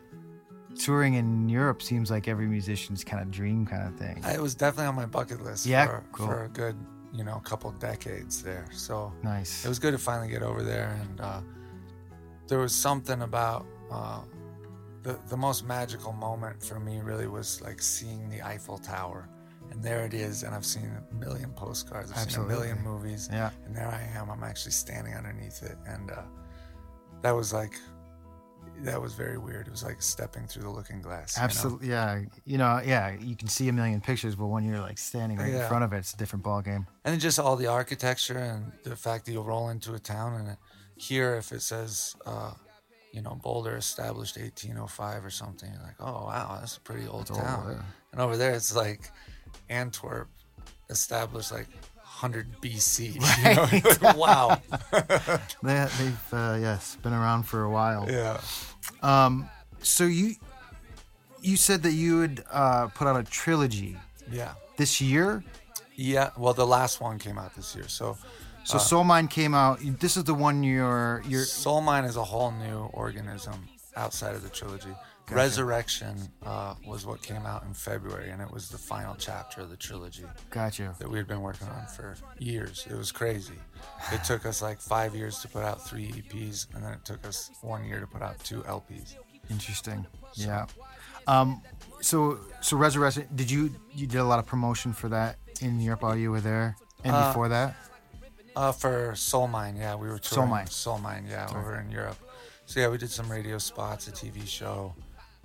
touring 0.76 1.14
in 1.16 1.48
Europe 1.48 1.82
seems 1.82 2.10
like 2.12 2.28
every 2.28 2.48
musician's 2.48 3.04
kind 3.04 3.22
of 3.22 3.30
dream 3.32 3.66
kind 3.66 3.88
of 3.88 3.96
thing. 4.00 4.24
It 4.26 4.42
was 4.42 4.56
definitely 4.56 4.88
on 4.88 4.96
my 4.96 5.06
bucket 5.06 5.42
list 5.44 5.66
Yeah, 5.66 5.86
for, 5.88 6.04
cool. 6.12 6.28
for 6.28 6.44
a 6.46 6.50
good, 6.50 6.76
you 7.14 7.24
know, 7.24 7.40
couple 7.40 7.72
decades 7.72 8.44
there. 8.44 8.66
So 8.72 9.12
nice. 9.24 9.66
it 9.66 9.70
was 9.70 9.80
good 9.80 9.92
to 9.94 9.98
finally 9.98 10.30
get 10.30 10.42
over 10.44 10.62
there. 10.64 10.98
And 11.02 11.22
uh, 11.22 11.42
there 12.48 12.60
was 12.60 12.74
something 12.76 13.22
about 13.24 13.66
uh, 13.92 14.22
the, 15.04 15.20
the 15.30 15.38
most 15.38 15.66
magical 15.66 16.14
moment 16.14 16.64
for 16.64 16.80
me 16.80 17.00
really 17.02 17.28
was 17.28 17.60
like 17.62 17.82
seeing 17.82 18.30
the 18.30 18.42
Eiffel 18.44 18.78
Tower. 18.78 19.30
And 19.78 19.86
there 19.86 20.06
it 20.06 20.16
is. 20.16 20.42
And 20.42 20.56
I've 20.56 20.66
seen 20.66 20.90
a 21.12 21.14
million 21.14 21.52
postcards, 21.52 22.12
I've 22.12 22.32
seen 22.32 22.44
a 22.44 22.48
million 22.48 22.82
movies. 22.84 23.30
yeah. 23.32 23.52
And 23.66 23.76
there 23.76 23.88
I 23.88 24.20
am. 24.20 24.32
I'm 24.32 24.44
actually 24.44 24.72
standing 24.72 25.14
underneath 25.14 25.62
it. 25.62 25.78
And 25.86 26.10
uh, 26.10 26.24
that 27.22 27.30
was 27.30 27.54
like, 27.54 27.74
that 28.80 29.00
was 29.00 29.14
very 29.14 29.38
weird. 29.38 29.68
It 29.68 29.70
was 29.70 29.84
like 29.84 30.02
stepping 30.02 30.48
through 30.48 30.64
the 30.64 30.72
looking 30.72 31.00
glass. 31.00 31.38
you 31.38 31.42
know? 31.42 31.46
Absolutely. 31.46 31.90
Yeah. 31.90 32.24
You 32.46 32.58
know. 32.58 32.82
Yeah. 32.84 33.16
You 33.20 33.36
can 33.36 33.48
see 33.50 33.70
a 33.70 33.74
million 33.74 34.02
pictures, 34.02 34.34
but 34.34 34.48
when 34.48 34.64
you're 34.64 34.80
like 34.80 34.98
standing 34.98 35.38
right 35.38 35.54
in 35.54 35.68
front 35.68 35.84
of 35.84 35.94
it, 35.94 35.98
it's 36.00 36.14
a 36.16 36.18
different 36.18 36.44
ball 36.44 36.64
game. 36.64 36.88
and 37.06 37.14
then 37.14 37.20
just 37.20 37.38
all 37.38 37.56
the 37.56 37.68
architecture 37.68 38.40
and 38.40 38.72
the 38.84 38.96
fact 38.96 39.28
that 39.28 39.32
you'll 39.32 39.44
roll 39.44 39.70
into 39.70 39.94
a 39.94 40.00
town 40.00 40.34
and 40.42 40.58
here 40.96 41.36
if 41.36 41.52
it 41.52 41.62
says 41.62 42.16
uh, 42.26 42.52
you 43.12 43.22
know, 43.22 43.40
Boulder 43.44 43.78
established 43.78 44.38
1805 44.38 45.24
or 45.24 45.30
something. 45.30 45.72
You're 45.72 45.84
like, 45.84 45.96
oh 46.00 46.26
wow, 46.26 46.58
that's 46.60 46.78
a 46.78 46.82
pretty 46.82 47.08
old 47.08 47.30
old, 47.30 47.40
town. 47.40 47.68
yeah. 47.70 47.84
And 48.12 48.22
over 48.22 48.38
there, 48.38 48.54
it's 48.54 48.76
like 48.76 49.12
Antwerp 49.70 50.30
established 50.90 51.52
like 51.52 51.68
100 51.96 52.48
BC. 52.62 53.16
You 54.02 54.12
know? 54.12 54.14
Wow. 54.18 54.62
They, 55.64 55.88
they've 56.00 56.34
uh, 56.34 56.58
yes 56.60 56.98
been 57.02 57.14
around 57.14 57.44
for 57.44 57.64
a 57.64 57.70
while. 57.70 58.06
yeah. 58.10 58.40
Um, 59.02 59.50
so 59.82 60.06
you 60.06 60.36
you 61.42 61.56
said 61.58 61.84
that 61.84 61.92
you 61.94 62.18
would 62.20 62.44
uh, 62.52 62.88
put 62.88 63.08
out 63.08 63.18
a 63.20 63.24
trilogy 63.24 63.96
Yeah. 64.32 64.54
this 64.78 65.00
year. 65.02 65.44
Yeah. 65.96 66.30
Well, 66.38 66.54
the 66.54 66.66
last 66.66 67.00
one 67.02 67.20
came 67.20 67.38
out 67.38 67.56
this 67.56 67.76
year, 67.76 67.88
so. 67.88 68.18
So 68.64 68.78
Soul 68.80 69.06
Mine 69.06 69.30
came 69.30 69.54
out. 69.54 69.80
This 70.00 70.18
is 70.18 70.26
the 70.26 70.34
one 70.34 70.62
you're 70.62 71.24
you're 71.28 71.46
Soul 71.46 71.80
Mine 71.80 72.04
is 72.04 72.18
a 72.18 72.24
whole 72.24 72.52
new 72.52 72.90
organism 72.92 73.70
outside 73.96 74.36
of 74.36 74.44
the 74.44 74.50
trilogy. 74.50 74.94
Resurrection 75.30 76.18
uh, 76.46 76.76
was 76.86 77.06
what 77.06 77.22
came 77.22 77.46
out 77.46 77.64
in 77.64 77.74
February, 77.74 78.30
and 78.30 78.42
it 78.42 78.50
was 78.50 78.70
the 78.70 78.78
final 78.78 79.16
chapter 79.18 79.62
of 79.62 79.70
the 79.70 79.76
trilogy 79.76 80.24
gotcha. 80.50 80.96
that 81.00 81.10
we 81.10 81.18
had 81.18 81.28
been 81.28 81.42
working 81.42 81.68
on 81.68 81.86
for 81.88 82.16
years. 82.40 82.88
It 82.90 82.96
was 82.96 83.12
crazy. 83.12 83.56
It 84.14 84.24
took 84.24 84.46
us 84.46 84.62
like 84.62 84.80
five 84.80 85.14
years 85.16 85.40
to 85.40 85.48
put 85.50 85.64
out 85.64 85.86
three 85.86 86.08
EPs, 86.08 86.74
and 86.74 86.84
then 86.84 86.94
it 86.94 87.04
took 87.04 87.26
us 87.28 87.52
one 87.62 87.84
year 87.86 88.00
to 88.00 88.08
put 88.08 88.22
out 88.22 88.40
two 88.44 88.62
LPs. 88.62 89.16
Interesting. 89.50 90.06
Yeah. 90.34 90.66
Um. 91.28 91.62
So 92.02 92.40
so 92.62 92.78
Resurrection. 92.78 93.28
Did 93.36 93.52
you 93.52 93.72
you 93.94 94.08
did 94.08 94.20
a 94.20 94.24
lot 94.24 94.40
of 94.40 94.46
promotion 94.46 94.94
for 94.94 95.10
that 95.10 95.38
in 95.62 95.80
Europe 95.82 96.04
while 96.04 96.16
you 96.16 96.32
were 96.32 96.42
there, 96.42 96.76
and 97.04 97.14
Uh, 97.14 97.28
before 97.28 97.50
that? 97.50 97.76
Uh, 98.56 98.72
for 98.72 99.14
Soul 99.16 99.48
Mine, 99.48 99.76
yeah, 99.76 99.96
we 99.96 100.08
were 100.08 100.20
Soul 100.22 100.48
Mine. 100.48 100.68
Soul 100.68 100.98
Mine, 101.00 101.28
yeah, 101.30 101.48
over 101.56 101.80
in 101.80 101.92
Europe. 101.92 102.18
So 102.66 102.80
yeah, 102.80 102.88
we 102.90 102.98
did 102.98 103.12
some 103.12 103.30
radio 103.32 103.58
spots, 103.60 104.08
a 104.08 104.12
TV 104.12 104.46
show, 104.48 104.94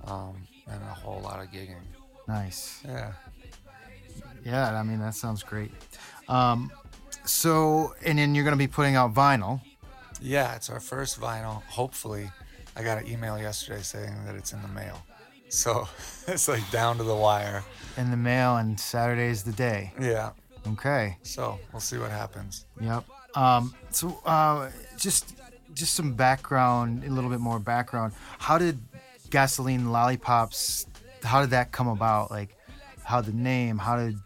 um, 0.06 0.36
and 0.68 0.80
a 0.82 0.94
whole 0.94 1.20
lot 1.20 1.40
of 1.40 1.50
gigging. 1.50 1.82
Nice. 2.28 2.80
Yeah. 2.84 3.12
Yeah. 4.44 4.78
I 4.78 4.82
mean 4.82 5.00
that 5.00 5.14
sounds 5.14 5.42
great. 5.42 5.72
Um. 6.28 6.70
So 7.24 7.94
and 8.04 8.18
then 8.18 8.34
you're 8.34 8.44
gonna 8.44 8.56
be 8.56 8.66
putting 8.68 8.96
out 8.96 9.14
vinyl. 9.14 9.60
Yeah, 10.20 10.54
it's 10.54 10.70
our 10.70 10.80
first 10.80 11.20
vinyl. 11.20 11.62
Hopefully, 11.64 12.30
I 12.76 12.82
got 12.82 12.98
an 12.98 13.08
email 13.08 13.38
yesterday 13.38 13.82
saying 13.82 14.24
that 14.26 14.34
it's 14.36 14.52
in 14.52 14.62
the 14.62 14.68
mail. 14.68 15.04
So 15.48 15.88
it's 16.28 16.48
like 16.48 16.68
down 16.70 16.96
to 16.98 17.04
the 17.04 17.14
wire. 17.14 17.64
in 17.96 18.10
the 18.10 18.16
mail 18.16 18.56
and 18.56 18.78
Saturday's 18.78 19.42
the 19.42 19.52
day. 19.52 19.92
Yeah. 20.00 20.30
Okay. 20.68 21.16
So 21.22 21.58
we'll 21.72 21.80
see 21.80 21.98
what 21.98 22.10
happens. 22.10 22.66
Yep. 22.80 23.04
Um, 23.34 23.74
so 23.90 24.20
uh, 24.24 24.70
just 24.96 25.34
just 25.74 25.94
some 25.94 26.14
background, 26.14 27.02
a 27.04 27.10
little 27.10 27.30
bit 27.30 27.40
more 27.40 27.58
background. 27.58 28.12
How 28.38 28.58
did 28.58 28.78
Gasoline 29.32 29.90
Lollipops? 29.90 30.86
How 31.24 31.40
did 31.40 31.50
that 31.50 31.72
come 31.72 31.88
about? 31.88 32.30
Like, 32.30 32.54
how 33.02 33.22
the 33.22 33.32
name? 33.32 33.78
How 33.78 33.96
did 33.96 34.18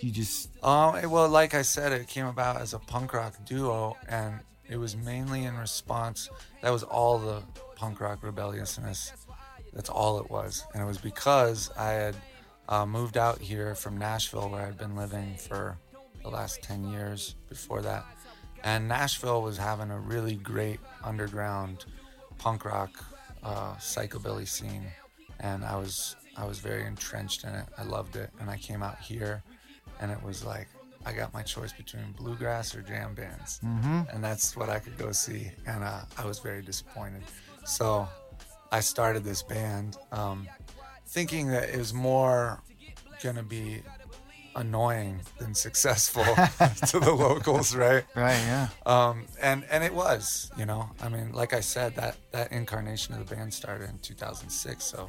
you 0.00 0.10
just? 0.10 0.50
It- 0.56 1.06
well, 1.08 1.28
like 1.28 1.54
I 1.54 1.62
said, 1.62 1.92
it 1.92 2.08
came 2.08 2.26
about 2.26 2.60
as 2.60 2.74
a 2.74 2.80
punk 2.80 3.14
rock 3.14 3.34
duo, 3.46 3.96
and 4.08 4.40
it 4.68 4.76
was 4.76 4.96
mainly 4.96 5.44
in 5.44 5.56
response. 5.56 6.28
That 6.62 6.70
was 6.70 6.82
all 6.82 7.18
the 7.18 7.42
punk 7.76 8.00
rock 8.00 8.24
rebelliousness. 8.24 9.12
That's 9.72 9.88
all 9.88 10.18
it 10.18 10.28
was, 10.28 10.64
and 10.74 10.82
it 10.82 10.86
was 10.86 10.98
because 10.98 11.70
I 11.78 11.92
had 11.92 12.16
uh, 12.68 12.84
moved 12.84 13.16
out 13.16 13.38
here 13.40 13.76
from 13.76 13.96
Nashville, 13.98 14.48
where 14.50 14.62
I'd 14.62 14.78
been 14.78 14.96
living 14.96 15.36
for 15.36 15.78
the 16.24 16.28
last 16.28 16.60
ten 16.60 16.84
years 16.90 17.36
before 17.48 17.82
that, 17.82 18.04
and 18.64 18.88
Nashville 18.88 19.42
was 19.42 19.58
having 19.58 19.92
a 19.92 19.98
really 19.98 20.34
great 20.34 20.80
underground 21.04 21.84
punk 22.38 22.64
rock 22.64 22.90
uh, 23.42 23.74
psychobilly 23.76 24.46
scene, 24.46 24.84
and 25.40 25.64
I 25.64 25.76
was 25.76 26.16
I 26.36 26.44
was 26.44 26.58
very 26.58 26.86
entrenched 26.86 27.44
in 27.44 27.50
it. 27.50 27.66
I 27.78 27.84
loved 27.84 28.16
it, 28.16 28.30
and 28.40 28.50
I 28.50 28.56
came 28.56 28.82
out 28.82 28.98
here, 28.98 29.42
and 30.00 30.10
it 30.10 30.22
was 30.22 30.44
like 30.44 30.68
I 31.04 31.12
got 31.12 31.32
my 31.32 31.42
choice 31.42 31.72
between 31.72 32.12
bluegrass 32.12 32.74
or 32.74 32.82
jam 32.82 33.14
bands, 33.14 33.60
mm-hmm. 33.64 34.02
and 34.12 34.22
that's 34.22 34.56
what 34.56 34.68
I 34.68 34.78
could 34.78 34.98
go 34.98 35.12
see, 35.12 35.50
and 35.66 35.82
uh, 35.82 36.00
I 36.18 36.24
was 36.26 36.38
very 36.38 36.62
disappointed. 36.62 37.22
So 37.64 38.08
I 38.72 38.80
started 38.80 39.24
this 39.24 39.42
band, 39.42 39.96
um, 40.12 40.46
thinking 41.06 41.48
that 41.48 41.70
it 41.70 41.78
was 41.78 41.94
more 41.94 42.62
gonna 43.22 43.42
be 43.42 43.82
annoying 44.56 45.20
than 45.38 45.54
successful 45.54 46.24
to 46.88 46.98
the 47.00 47.12
locals, 47.12 47.74
right? 47.74 48.04
Right. 48.14 48.38
Yeah. 48.46 48.68
um, 48.86 49.26
and 49.40 49.64
and 49.70 49.84
it 49.84 49.94
was, 49.94 50.50
you 50.56 50.66
know, 50.66 50.90
I 51.02 51.08
mean, 51.08 51.32
like 51.32 51.52
I 51.52 51.60
said, 51.60 51.94
that 51.96 52.16
that 52.32 52.52
incarnation 52.52 53.14
of 53.14 53.26
the 53.28 53.34
band 53.34 53.52
started 53.54 53.88
in 53.88 53.98
2006, 54.00 54.84
so 54.84 55.08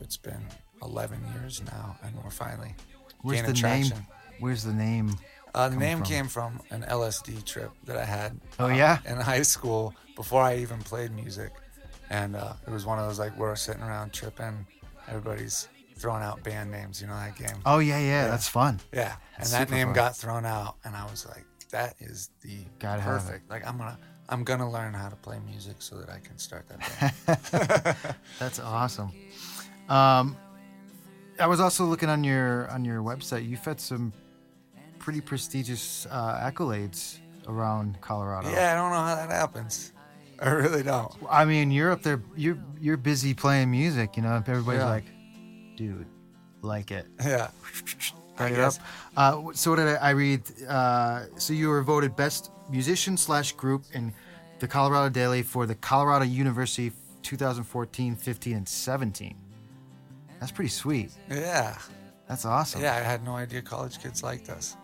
it's 0.00 0.16
been 0.16 0.42
11 0.82 1.20
years 1.34 1.62
now, 1.64 1.96
and 2.02 2.14
we're 2.22 2.30
finally 2.30 2.74
Where's 3.20 3.40
gaining 3.40 3.54
the 3.54 3.60
traction. 3.60 3.96
name? 3.98 4.06
Where's 4.40 4.64
the 4.64 4.72
name? 4.72 5.14
Uh, 5.54 5.68
the 5.68 5.76
name 5.76 5.98
from? 5.98 6.06
came 6.06 6.28
from 6.28 6.60
an 6.70 6.82
LSD 6.82 7.44
trip 7.44 7.70
that 7.84 7.96
I 7.96 8.04
had. 8.04 8.40
Oh, 8.58 8.66
uh, 8.66 8.68
yeah? 8.68 8.98
in 9.06 9.16
high 9.16 9.42
school 9.42 9.94
before 10.16 10.42
I 10.42 10.56
even 10.56 10.78
played 10.80 11.12
music, 11.12 11.52
and 12.10 12.34
uh, 12.34 12.54
it 12.66 12.70
was 12.70 12.86
one 12.86 12.98
of 12.98 13.06
those 13.06 13.18
like 13.18 13.36
we're 13.36 13.54
sitting 13.54 13.82
around 13.82 14.12
tripping, 14.12 14.66
everybody's 15.08 15.68
throwing 16.02 16.22
out 16.22 16.42
band 16.42 16.70
names. 16.70 17.00
You 17.00 17.06
know 17.06 17.14
that 17.14 17.36
game? 17.36 17.56
Oh 17.64 17.78
yeah, 17.78 17.98
yeah. 17.98 18.26
That's 18.28 18.48
fun. 18.48 18.80
Yeah, 18.92 19.14
and 19.38 19.46
that 19.48 19.70
name 19.70 19.88
fun. 19.88 19.94
got 19.94 20.16
thrown 20.16 20.44
out, 20.44 20.76
and 20.84 20.94
I 20.96 21.04
was 21.04 21.24
like, 21.26 21.44
"That 21.70 21.94
is 22.00 22.30
the 22.42 22.58
Gotta 22.78 23.02
perfect." 23.02 23.48
Like, 23.48 23.66
I'm 23.66 23.78
gonna, 23.78 23.98
I'm 24.28 24.44
gonna 24.44 24.70
learn 24.70 24.92
how 24.94 25.08
to 25.08 25.16
play 25.16 25.38
music 25.46 25.76
so 25.78 25.96
that 25.98 26.10
I 26.10 26.18
can 26.18 26.36
start 26.38 26.66
that 26.68 26.80
band. 27.56 27.96
That's 28.38 28.58
awesome. 28.60 29.12
Um, 29.88 30.36
I 31.40 31.46
was 31.46 31.60
also 31.60 31.84
looking 31.84 32.08
on 32.08 32.24
your 32.24 32.68
on 32.70 32.84
your 32.84 33.00
website. 33.02 33.48
You've 33.48 33.64
had 33.64 33.80
some 33.80 34.12
pretty 34.98 35.20
prestigious 35.20 36.06
uh, 36.10 36.38
accolades 36.50 37.18
around 37.48 38.00
Colorado. 38.00 38.50
yeah, 38.52 38.72
I 38.72 38.74
don't 38.76 38.90
know 38.90 38.98
how 39.00 39.14
that 39.16 39.30
happens. 39.30 39.92
I 40.40 40.50
really 40.50 40.82
don't. 40.82 41.12
I 41.30 41.44
mean, 41.44 41.70
you're 41.70 41.90
up 41.92 42.02
there. 42.02 42.20
You're 42.36 42.58
you're 42.80 42.96
busy 42.96 43.32
playing 43.34 43.70
music. 43.70 44.16
You 44.16 44.22
know, 44.22 44.36
if 44.36 44.48
everybody's 44.48 44.80
Yeah. 44.82 44.88
like, 44.88 45.04
"Dude, 45.76 46.06
like 46.62 46.90
it." 46.90 47.06
Yeah, 47.24 47.50
it 48.40 48.58
up. 48.58 48.74
Uh, 49.16 49.52
so 49.52 49.70
what 49.70 49.76
did 49.76 49.88
I, 49.88 49.94
I 49.94 50.10
read? 50.10 50.42
Uh, 50.68 51.24
so 51.36 51.52
you 51.52 51.68
were 51.68 51.82
voted 51.82 52.16
best 52.16 52.50
musician 52.70 53.16
slash 53.16 53.52
group 53.52 53.84
in 53.92 54.12
the 54.58 54.68
Colorado 54.68 55.08
Daily 55.08 55.42
for 55.42 55.66
the 55.66 55.74
Colorado 55.74 56.24
University 56.24 56.92
2014, 57.22 58.16
15, 58.16 58.56
and 58.56 58.68
17. 58.68 59.36
That's 60.40 60.52
pretty 60.52 60.70
sweet. 60.70 61.12
Yeah, 61.30 61.76
That's 62.28 62.44
awesome. 62.44 62.82
yeah. 62.82 62.94
I 62.94 63.00
had 63.00 63.24
no 63.24 63.36
idea 63.36 63.62
college 63.62 64.02
kids 64.02 64.22
liked 64.22 64.48
us. 64.50 64.76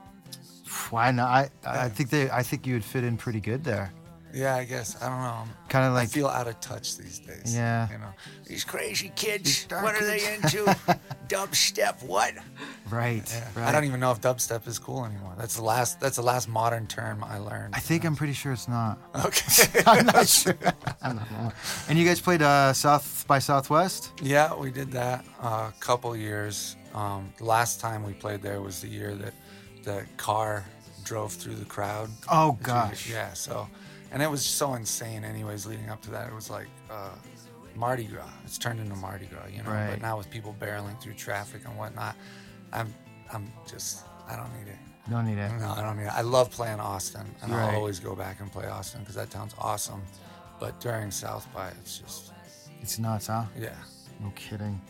Why 0.91 1.11
not? 1.11 1.29
I, 1.29 1.51
I 1.65 1.89
think 1.89 2.11
they. 2.11 2.31
I 2.31 2.43
think 2.43 2.67
you 2.67 2.75
would 2.75 2.85
fit 2.85 3.03
in 3.03 3.17
pretty 3.17 3.41
good 3.41 3.65
there. 3.65 3.93
Yeah, 4.35 4.57
I 4.57 4.65
guess 4.65 5.01
I 5.03 5.09
don't 5.09 5.21
know. 5.21 5.25
I'm- 5.29 5.49
Kind 5.69 5.85
of 5.87 5.93
I 5.93 5.97
like. 5.97 6.09
feel 6.09 6.29
out 6.29 6.47
of 6.49 6.59
touch 6.61 6.97
these 6.97 7.19
days. 7.19 7.55
Yeah. 7.55 7.89
you 7.93 7.99
know, 7.99 8.13
these 8.47 8.65
crazy 8.65 9.13
kids. 9.15 9.65
These 9.67 9.83
What 9.83 9.95
are 9.95 10.05
they 10.05 10.35
into? 10.35 10.65
Dubstep? 11.29 12.03
What? 12.03 12.35
right. 12.91 13.23
Yeah. 13.31 13.49
Right. 13.55 13.69
I 13.69 13.73
don't 13.73 13.85
even 13.85 14.01
know 14.01 14.11
if 14.13 14.21
dubstep 14.21 14.67
is 14.67 14.79
cool 14.79 15.05
anymore. 15.05 15.35
That's 15.37 15.57
the 15.57 15.63
last. 15.65 16.01
That's 16.01 16.17
the 16.17 16.23
last 16.23 16.49
modern 16.49 16.87
term 16.87 17.23
I 17.23 17.37
learned. 17.39 17.75
I 17.75 17.81
think 17.81 18.05
I'm 18.05 18.17
pretty 18.17 18.33
sure 18.33 18.53
it's 18.53 18.67
not. 18.69 18.99
Okay. 19.27 19.83
I'm 19.87 20.07
not 20.07 20.27
sure. 20.39 20.57
I 21.03 21.09
don't 21.09 21.31
know. 21.33 21.53
And 21.89 21.99
you 21.99 22.07
guys 22.07 22.21
played 22.21 22.41
uh, 22.43 22.73
South 22.73 23.27
by 23.29 23.39
Southwest. 23.39 24.13
yeah, 24.23 24.55
we 24.55 24.71
did 24.71 24.91
that 24.93 25.25
a 25.43 25.73
couple 25.81 26.17
years. 26.17 26.77
Um, 26.95 27.31
last 27.41 27.81
time 27.81 28.03
we 28.05 28.15
played 28.15 28.41
there 28.41 28.63
was 28.63 28.81
the 28.81 28.89
year 28.89 29.15
that 29.17 29.35
the 29.85 30.07
car 30.17 30.65
drove 31.05 31.33
through 31.33 31.57
the 31.57 31.65
crowd. 31.67 32.09
Oh 32.31 32.59
gosh. 32.63 33.09
Yeah. 33.11 33.35
So, 33.35 33.69
and 34.13 34.23
it 34.23 34.31
was 34.31 34.45
so 34.45 34.75
insane. 34.75 35.25
Anyways, 35.25 35.67
leading 35.67 35.91
up 35.91 36.01
to 36.03 36.11
that, 36.11 36.29
it 36.29 36.35
was 36.35 36.51
like 36.51 36.67
uh, 36.91 37.11
Mardi 37.75 38.05
Gras. 38.05 38.29
It's 38.45 38.59
turned 38.59 38.81
into 38.81 38.95
Mardi 38.97 39.27
Gras, 39.27 39.47
you 39.55 39.63
know. 39.63 39.71
Right. 39.71 39.91
But 39.91 40.03
now 40.03 40.17
with 40.19 40.31
people 40.31 40.55
barreling 40.61 41.01
through 41.01 41.15
traffic 41.15 41.63
and 41.65 41.77
whatnot, 41.77 42.17
I'm, 42.73 42.93
I'm 43.33 43.51
just, 43.71 44.05
I 44.29 44.37
don't 44.37 44.53
need 44.59 44.69
it. 44.71 44.79
No 45.11 45.23
need 45.23 45.39
it. 45.39 45.51
No, 45.59 45.71
I 45.77 45.81
don't 45.83 45.97
need 45.97 46.05
it. 46.05 46.13
I 46.15 46.21
love 46.21 46.51
playing 46.51 46.81
Austin, 46.81 47.27
and 47.43 47.51
Right. 47.53 47.71
I'll 47.71 47.77
always 47.77 47.99
go 47.99 48.15
back 48.15 48.41
and 48.41 48.53
play 48.53 48.67
Austin 48.67 49.01
because 49.01 49.15
that 49.15 49.31
town's 49.31 49.55
awesome. 49.59 50.03
But 50.61 50.81
during 50.81 51.11
South 51.11 51.47
by, 51.55 51.69
it's 51.81 51.99
just, 51.99 52.33
It's 52.83 52.99
nuts, 52.99 53.29
huh? 53.29 53.45
yeah. 53.59 53.71
No 54.21 54.31
kidding. 54.35 54.81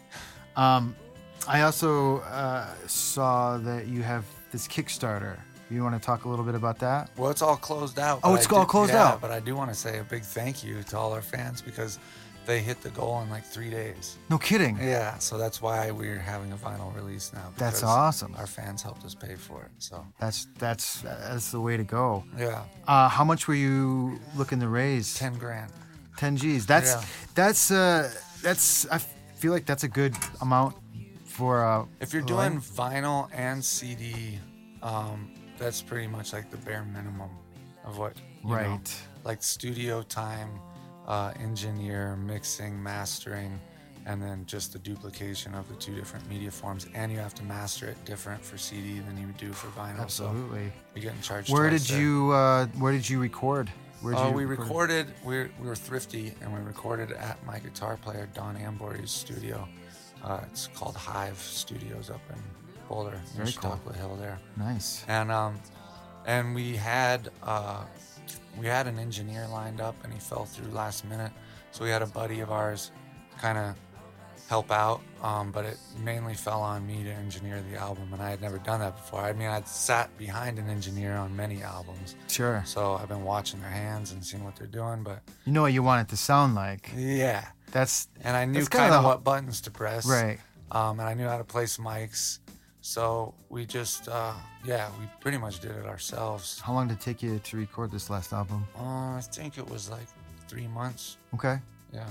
Um, 0.57 0.97
I 1.47 1.61
also 1.63 2.19
uh, 2.21 2.67
saw 2.87 3.59
that 3.59 3.87
you 3.87 4.03
have 4.03 4.25
this 4.51 4.67
Kickstarter. 4.67 5.39
You 5.71 5.83
want 5.83 6.01
to 6.01 6.05
talk 6.05 6.25
a 6.25 6.29
little 6.29 6.45
bit 6.45 6.55
about 6.55 6.79
that? 6.79 7.11
Well, 7.17 7.31
it's 7.31 7.43
all 7.43 7.57
closed 7.57 7.99
out. 7.99 8.21
Oh, 8.25 8.35
it's 8.35 8.51
I 8.51 8.57
all 8.57 8.65
closed 8.65 8.93
yeah, 8.93 9.05
out. 9.09 9.21
But 9.21 9.31
I 9.31 9.41
do 9.41 9.55
want 9.55 9.71
to 9.71 9.77
say 9.77 9.99
a 9.99 10.05
big 10.05 10.23
thank 10.23 10.65
you 10.65 10.83
to 10.85 10.99
all 10.99 11.13
our 11.13 11.21
fans 11.23 11.61
because 11.61 11.99
they 12.47 12.61
hit 12.61 12.81
the 12.81 12.89
goal 12.91 13.21
in 13.21 13.29
like 13.29 13.45
three 13.45 13.69
days. 13.69 14.17
No 14.31 14.39
kidding. 14.39 14.79
Yeah, 14.81 15.19
so 15.19 15.37
that's 15.37 15.61
why 15.61 15.91
we're 15.91 16.19
having 16.19 16.51
a 16.53 16.57
vinyl 16.57 16.95
release 16.97 17.31
now. 17.35 17.53
That's 17.59 17.83
awesome. 17.83 18.35
Our 18.39 18.47
fans 18.47 18.83
helped 18.83 19.05
us 19.05 19.15
pay 19.15 19.35
for 19.35 19.63
it. 19.63 19.71
So 19.79 20.03
That's 20.19 20.47
that's 20.59 21.03
that's 21.03 21.51
the 21.51 21.61
way 21.61 21.77
to 21.77 21.85
go. 21.85 22.25
yeah, 22.39 22.63
Uh, 22.87 23.09
how 23.11 23.25
much 23.25 23.47
were 23.49 23.55
you 23.55 24.19
looking 24.35 24.61
to 24.61 24.69
raise? 24.69 25.15
ten 25.15 25.35
grand. 25.37 25.71
10 26.17 26.37
G's. 26.39 26.67
That's 26.67 26.93
Yeah. 26.95 27.05
that's 27.35 27.71
uh 27.71 28.11
that's 28.43 28.87
I 28.91 28.99
feel 29.37 29.53
like 29.53 29.67
that's 29.67 29.85
a 29.85 29.89
good 29.89 30.17
amount 30.41 30.75
for 31.27 31.63
uh 31.65 31.85
If 32.01 32.13
you're 32.15 32.23
doing 32.23 32.61
vinyl 32.61 33.29
and 33.33 33.63
CD, 33.65 34.39
um, 34.83 35.31
that's 35.59 35.83
pretty 35.83 36.07
much 36.07 36.33
like 36.33 36.51
the 36.51 36.57
bare 36.59 36.85
minimum 36.85 37.31
of 37.85 37.99
what 37.99 38.15
you 38.43 38.51
know, 38.51 38.57
right. 38.57 39.03
like 39.25 39.43
studio 39.43 40.03
time, 40.03 40.49
uh, 41.07 41.33
engineer, 41.41 42.17
mixing, 42.17 42.81
mastering, 42.83 43.59
and 44.07 44.23
then 44.23 44.45
just 44.47 44.73
the 44.73 44.79
duplication 44.79 45.55
of 45.55 45.69
the 45.69 45.75
two 45.77 45.95
different 45.95 46.29
media 46.29 46.51
forms. 46.51 46.87
And 46.95 47.13
you 47.13 47.19
have 47.19 47.35
to 47.35 47.45
master 47.45 47.87
it 47.87 48.03
different 48.05 48.45
for 48.45 48.57
CD 48.57 49.01
than 49.01 49.19
you 49.19 49.27
would 49.27 49.37
do 49.37 49.53
for 49.53 49.69
vinyl. 49.69 50.01
Absolutely. 50.01 50.67
So 50.67 50.73
you're 50.95 51.03
getting 51.03 51.21
charged. 51.21 51.53
Where 51.53 51.71
did 51.71 51.83
there. 51.83 52.01
you 52.01 52.33
uh 52.33 52.67
where 52.79 52.93
did 52.93 53.09
you 53.09 53.21
record? 53.21 53.71
Where 54.01 54.15
Oh, 54.17 54.31
we 54.31 54.45
recorded. 54.45 55.13
We 55.25 55.39
were, 55.39 55.51
we 55.61 55.67
were 55.67 55.75
thrifty, 55.75 56.33
and 56.41 56.55
we 56.55 56.61
recorded 56.61 57.11
at 57.13 57.45
my 57.45 57.59
guitar 57.59 57.97
player 57.97 58.29
Don 58.33 58.57
Ambory's 58.57 59.11
studio. 59.11 59.69
Uh, 60.23 60.41
it's 60.51 60.69
called 60.69 60.95
Hive 60.95 61.39
Studios 61.39 62.09
up 62.09 62.21
in 62.31 62.41
Boulder, 62.89 63.21
Very 63.35 63.53
cool. 63.53 63.63
Chautauqua 63.71 63.93
Hill 63.95 64.17
there. 64.17 64.39
Nice. 64.57 65.05
And 65.09 65.31
um, 65.31 65.61
and 66.27 66.55
we 66.55 66.77
had 66.77 67.31
uh, 67.43 67.85
we 68.59 68.67
had 68.67 68.87
an 68.87 68.99
engineer 68.99 69.47
lined 69.49 69.81
up, 69.81 69.95
and 70.05 70.13
he 70.13 70.19
fell 70.19 70.45
through 70.45 70.71
last 70.73 71.05
minute. 71.05 71.33
So 71.71 71.85
we 71.85 71.91
had 71.91 72.03
a 72.03 72.07
buddy 72.07 72.41
of 72.41 72.51
ours 72.51 72.91
kind 73.41 73.59
of 73.59 73.75
help 74.49 74.71
out, 74.71 75.03
um, 75.23 75.53
but 75.53 75.67
it 75.67 75.77
mainly 76.03 76.33
fell 76.33 76.63
on 76.63 76.87
me 76.87 77.05
to 77.05 77.11
engineer 77.11 77.63
the 77.71 77.77
album, 77.77 78.09
and 78.15 78.23
I 78.23 78.31
had 78.31 78.41
never 78.41 78.57
done 78.59 78.81
that 78.81 78.97
before. 78.97 79.21
I 79.21 79.35
mean, 79.35 79.49
I'd 79.49 79.69
sat 79.69 80.17
behind 80.17 80.59
an 80.59 80.71
engineer 80.71 81.15
on 81.17 81.37
many 81.37 81.63
albums, 81.63 82.17
Sure. 82.29 82.63
so 82.65 82.95
I've 82.95 83.09
been 83.09 83.25
watching 83.25 83.61
their 83.61 83.69
hands 83.69 84.13
and 84.13 84.25
seeing 84.25 84.43
what 84.45 84.57
they're 84.57 84.67
doing, 84.67 85.03
but 85.03 85.21
You 85.45 85.53
know 85.53 85.61
what 85.61 85.75
you 85.75 85.83
want 85.83 86.09
it 86.09 86.11
to 86.13 86.17
sound 86.17 86.55
like. 86.55 86.91
yeah. 86.97 87.45
That's 87.73 88.09
And 88.23 88.35
I 88.35 88.47
knew 88.47 88.65
kind 88.65 88.95
of 88.95 89.05
what 89.05 89.23
buttons 89.23 89.61
to 89.63 89.71
press. 89.71 90.07
right. 90.07 90.39
Um, 90.73 90.99
and 90.99 91.07
I 91.07 91.13
knew 91.13 91.27
how 91.29 91.37
to 91.37 91.45
place 91.45 91.77
mics. 91.77 92.39
So 92.89 93.35
we 93.51 93.67
just, 93.67 94.09
uh, 94.09 94.33
yeah, 94.65 94.89
we 94.99 95.05
pretty 95.21 95.37
much 95.37 95.61
did 95.61 95.73
it 95.73 95.85
ourselves. 95.85 96.59
How 96.59 96.73
long 96.73 96.89
did 96.89 96.97
it 96.97 97.03
take 97.03 97.23
you 97.23 97.39
to 97.39 97.57
record 97.59 97.91
this 97.91 98.09
last 98.09 98.33
album? 98.33 98.67
Uh, 98.75 99.17
I 99.17 99.21
think 99.21 99.59
it 99.59 99.69
was 99.69 99.91
like 99.91 100.07
three 100.49 100.67
months. 100.69 101.19
Okay. 101.35 101.59
Yeah. 101.93 102.07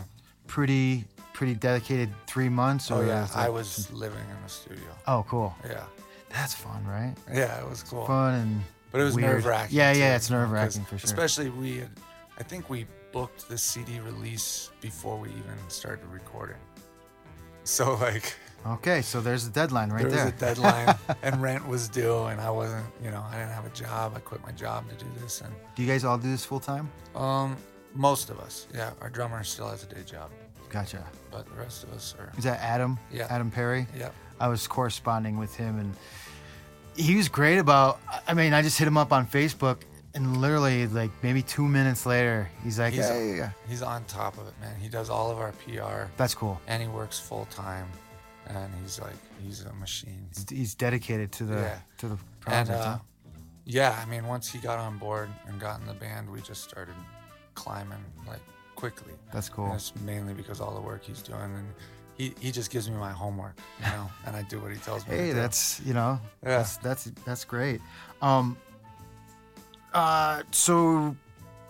Pretty 0.45 1.03
pretty 1.33 1.55
dedicated 1.55 2.09
3 2.27 2.49
months 2.49 2.91
Oh, 2.91 3.01
yeah. 3.01 3.25
is 3.25 3.31
it- 3.31 3.37
I 3.37 3.49
was 3.49 3.91
living 3.91 4.19
in 4.29 4.43
the 4.43 4.49
studio. 4.49 4.91
Oh, 5.07 5.25
cool. 5.27 5.55
Yeah. 5.67 5.83
That's 6.29 6.53
fun, 6.53 6.85
right? 6.85 7.15
Yeah, 7.33 7.59
it 7.59 7.67
was 7.67 7.81
cool. 7.81 8.05
Fun 8.05 8.35
and 8.35 8.63
But 8.91 9.01
it 9.01 9.05
was 9.05 9.17
nerve 9.17 9.45
wracking. 9.45 9.75
Yeah, 9.75 9.93
yeah, 9.93 10.15
it's 10.15 10.29
nerve-wracking 10.29 10.85
for 10.85 10.99
sure. 10.99 11.05
Especially 11.05 11.49
we 11.49 11.77
had, 11.79 11.89
I 12.37 12.43
think 12.43 12.69
we 12.69 12.85
booked 13.11 13.49
the 13.49 13.57
CD 13.57 13.99
release 13.99 14.69
before 14.79 15.17
we 15.17 15.29
even 15.29 15.57
started 15.69 16.05
recording. 16.11 16.61
So, 17.63 17.95
like, 17.95 18.35
Okay, 18.65 19.01
so 19.01 19.21
there's 19.21 19.47
a 19.47 19.49
deadline 19.49 19.89
right 19.91 20.01
there 20.01 20.11
there. 20.11 20.25
was 20.25 20.33
a 20.33 20.37
deadline 20.37 20.95
and 21.23 21.41
rent 21.41 21.65
was 21.67 21.87
due 21.87 22.23
and 22.25 22.41
I 22.41 22.49
wasn't, 22.49 22.85
you 23.01 23.11
know, 23.11 23.23
I 23.29 23.35
didn't 23.37 23.51
have 23.53 23.65
a 23.65 23.69
job. 23.69 24.13
I 24.15 24.19
quit 24.19 24.43
my 24.43 24.51
job 24.51 24.89
to 24.89 24.95
do 24.95 25.09
this 25.21 25.39
and 25.41 25.53
Do 25.75 25.83
you 25.83 25.87
guys 25.87 26.03
all 26.03 26.17
do 26.17 26.29
this 26.29 26.43
full 26.43 26.59
time? 26.59 26.89
um 27.15 27.55
most 27.95 28.29
of 28.29 28.39
us, 28.39 28.67
yeah, 28.75 28.91
our 29.01 29.09
drummer 29.09 29.43
still 29.43 29.69
has 29.69 29.83
a 29.83 29.87
day 29.87 30.03
job, 30.05 30.29
Gotcha. 30.69 31.03
but 31.31 31.45
the 31.47 31.55
rest 31.55 31.83
of 31.83 31.93
us 31.93 32.13
are 32.19 32.31
Is 32.37 32.43
that 32.43 32.59
Adam? 32.61 32.99
Yeah. 33.11 33.27
Adam 33.29 33.49
Perry? 33.51 33.87
yeah. 33.97 34.09
I 34.39 34.49
was 34.49 34.67
corresponding 34.67 35.37
with 35.37 35.55
him 35.55 35.79
and 35.79 35.93
he 36.95 37.15
was 37.15 37.29
great 37.29 37.59
about 37.59 37.99
I 38.27 38.33
mean, 38.33 38.53
I 38.53 38.61
just 38.63 38.77
hit 38.77 38.87
him 38.87 38.97
up 38.97 39.13
on 39.13 39.25
Facebook 39.27 39.77
and 40.13 40.37
literally 40.37 40.87
like 40.87 41.11
maybe 41.23 41.41
2 41.41 41.65
minutes 41.65 42.05
later, 42.05 42.49
he's 42.63 42.79
like, 42.79 42.93
He's- 42.93 43.07
"Hey, 43.09 43.37
yeah." 43.37 43.51
He's 43.69 43.81
on 43.83 44.03
top 44.05 44.37
of 44.37 44.47
it, 44.47 44.53
man. 44.59 44.75
He 44.79 44.89
does 44.89 45.09
all 45.09 45.31
of 45.31 45.37
our 45.37 45.53
PR 45.53 46.09
that's 46.17 46.33
cool. 46.35 46.59
and 46.67 46.81
he 46.83 46.89
works 46.89 47.17
full 47.17 47.45
time 47.45 47.87
and 48.49 48.73
he's 48.81 48.99
like 48.99 49.15
he's 49.43 49.65
a 49.65 49.73
machine. 49.73 50.27
He's, 50.35 50.49
he's 50.49 50.75
dedicated 50.75 51.31
to 51.33 51.43
the 51.45 51.55
Yeah. 51.55 51.79
to 51.99 52.07
the 52.07 52.17
And 52.47 52.67
project. 52.67 52.71
uh, 52.79 52.91
huh? 52.93 52.97
yeah, 53.65 53.99
I 54.01 54.05
mean, 54.09 54.25
once 54.27 54.49
he 54.51 54.59
got 54.59 54.79
on 54.79 54.97
board 54.97 55.29
and 55.47 55.59
got 55.59 55.79
in 55.81 55.87
the 55.87 55.93
band, 55.93 56.29
we 56.29 56.41
just 56.41 56.63
started 56.63 56.95
climbing 57.55 58.03
like 58.27 58.41
quickly. 58.75 59.13
That's 59.33 59.49
cool. 59.49 59.65
And 59.65 59.75
it's 59.75 59.93
mainly 60.05 60.33
because 60.33 60.61
all 60.61 60.73
the 60.73 60.81
work 60.81 61.03
he's 61.03 61.21
doing, 61.21 61.41
and 61.41 61.67
he, 62.17 62.33
he 62.39 62.51
just 62.51 62.69
gives 62.71 62.89
me 62.89 62.95
my 62.95 63.11
homework, 63.11 63.57
you 63.79 63.85
know, 63.91 64.09
and 64.25 64.35
I 64.35 64.41
do 64.43 64.59
what 64.59 64.71
he 64.71 64.77
tells 64.77 65.05
me. 65.07 65.15
to 65.15 65.17
Hey, 65.23 65.31
that's 65.33 65.79
you 65.85 65.93
know, 65.93 66.19
Yeah. 66.43 66.57
that's 66.59 66.77
that's 66.77 67.03
that's 67.25 67.43
great. 67.45 67.81
Um, 68.21 68.55
uh, 69.93 70.43
so 70.51 71.15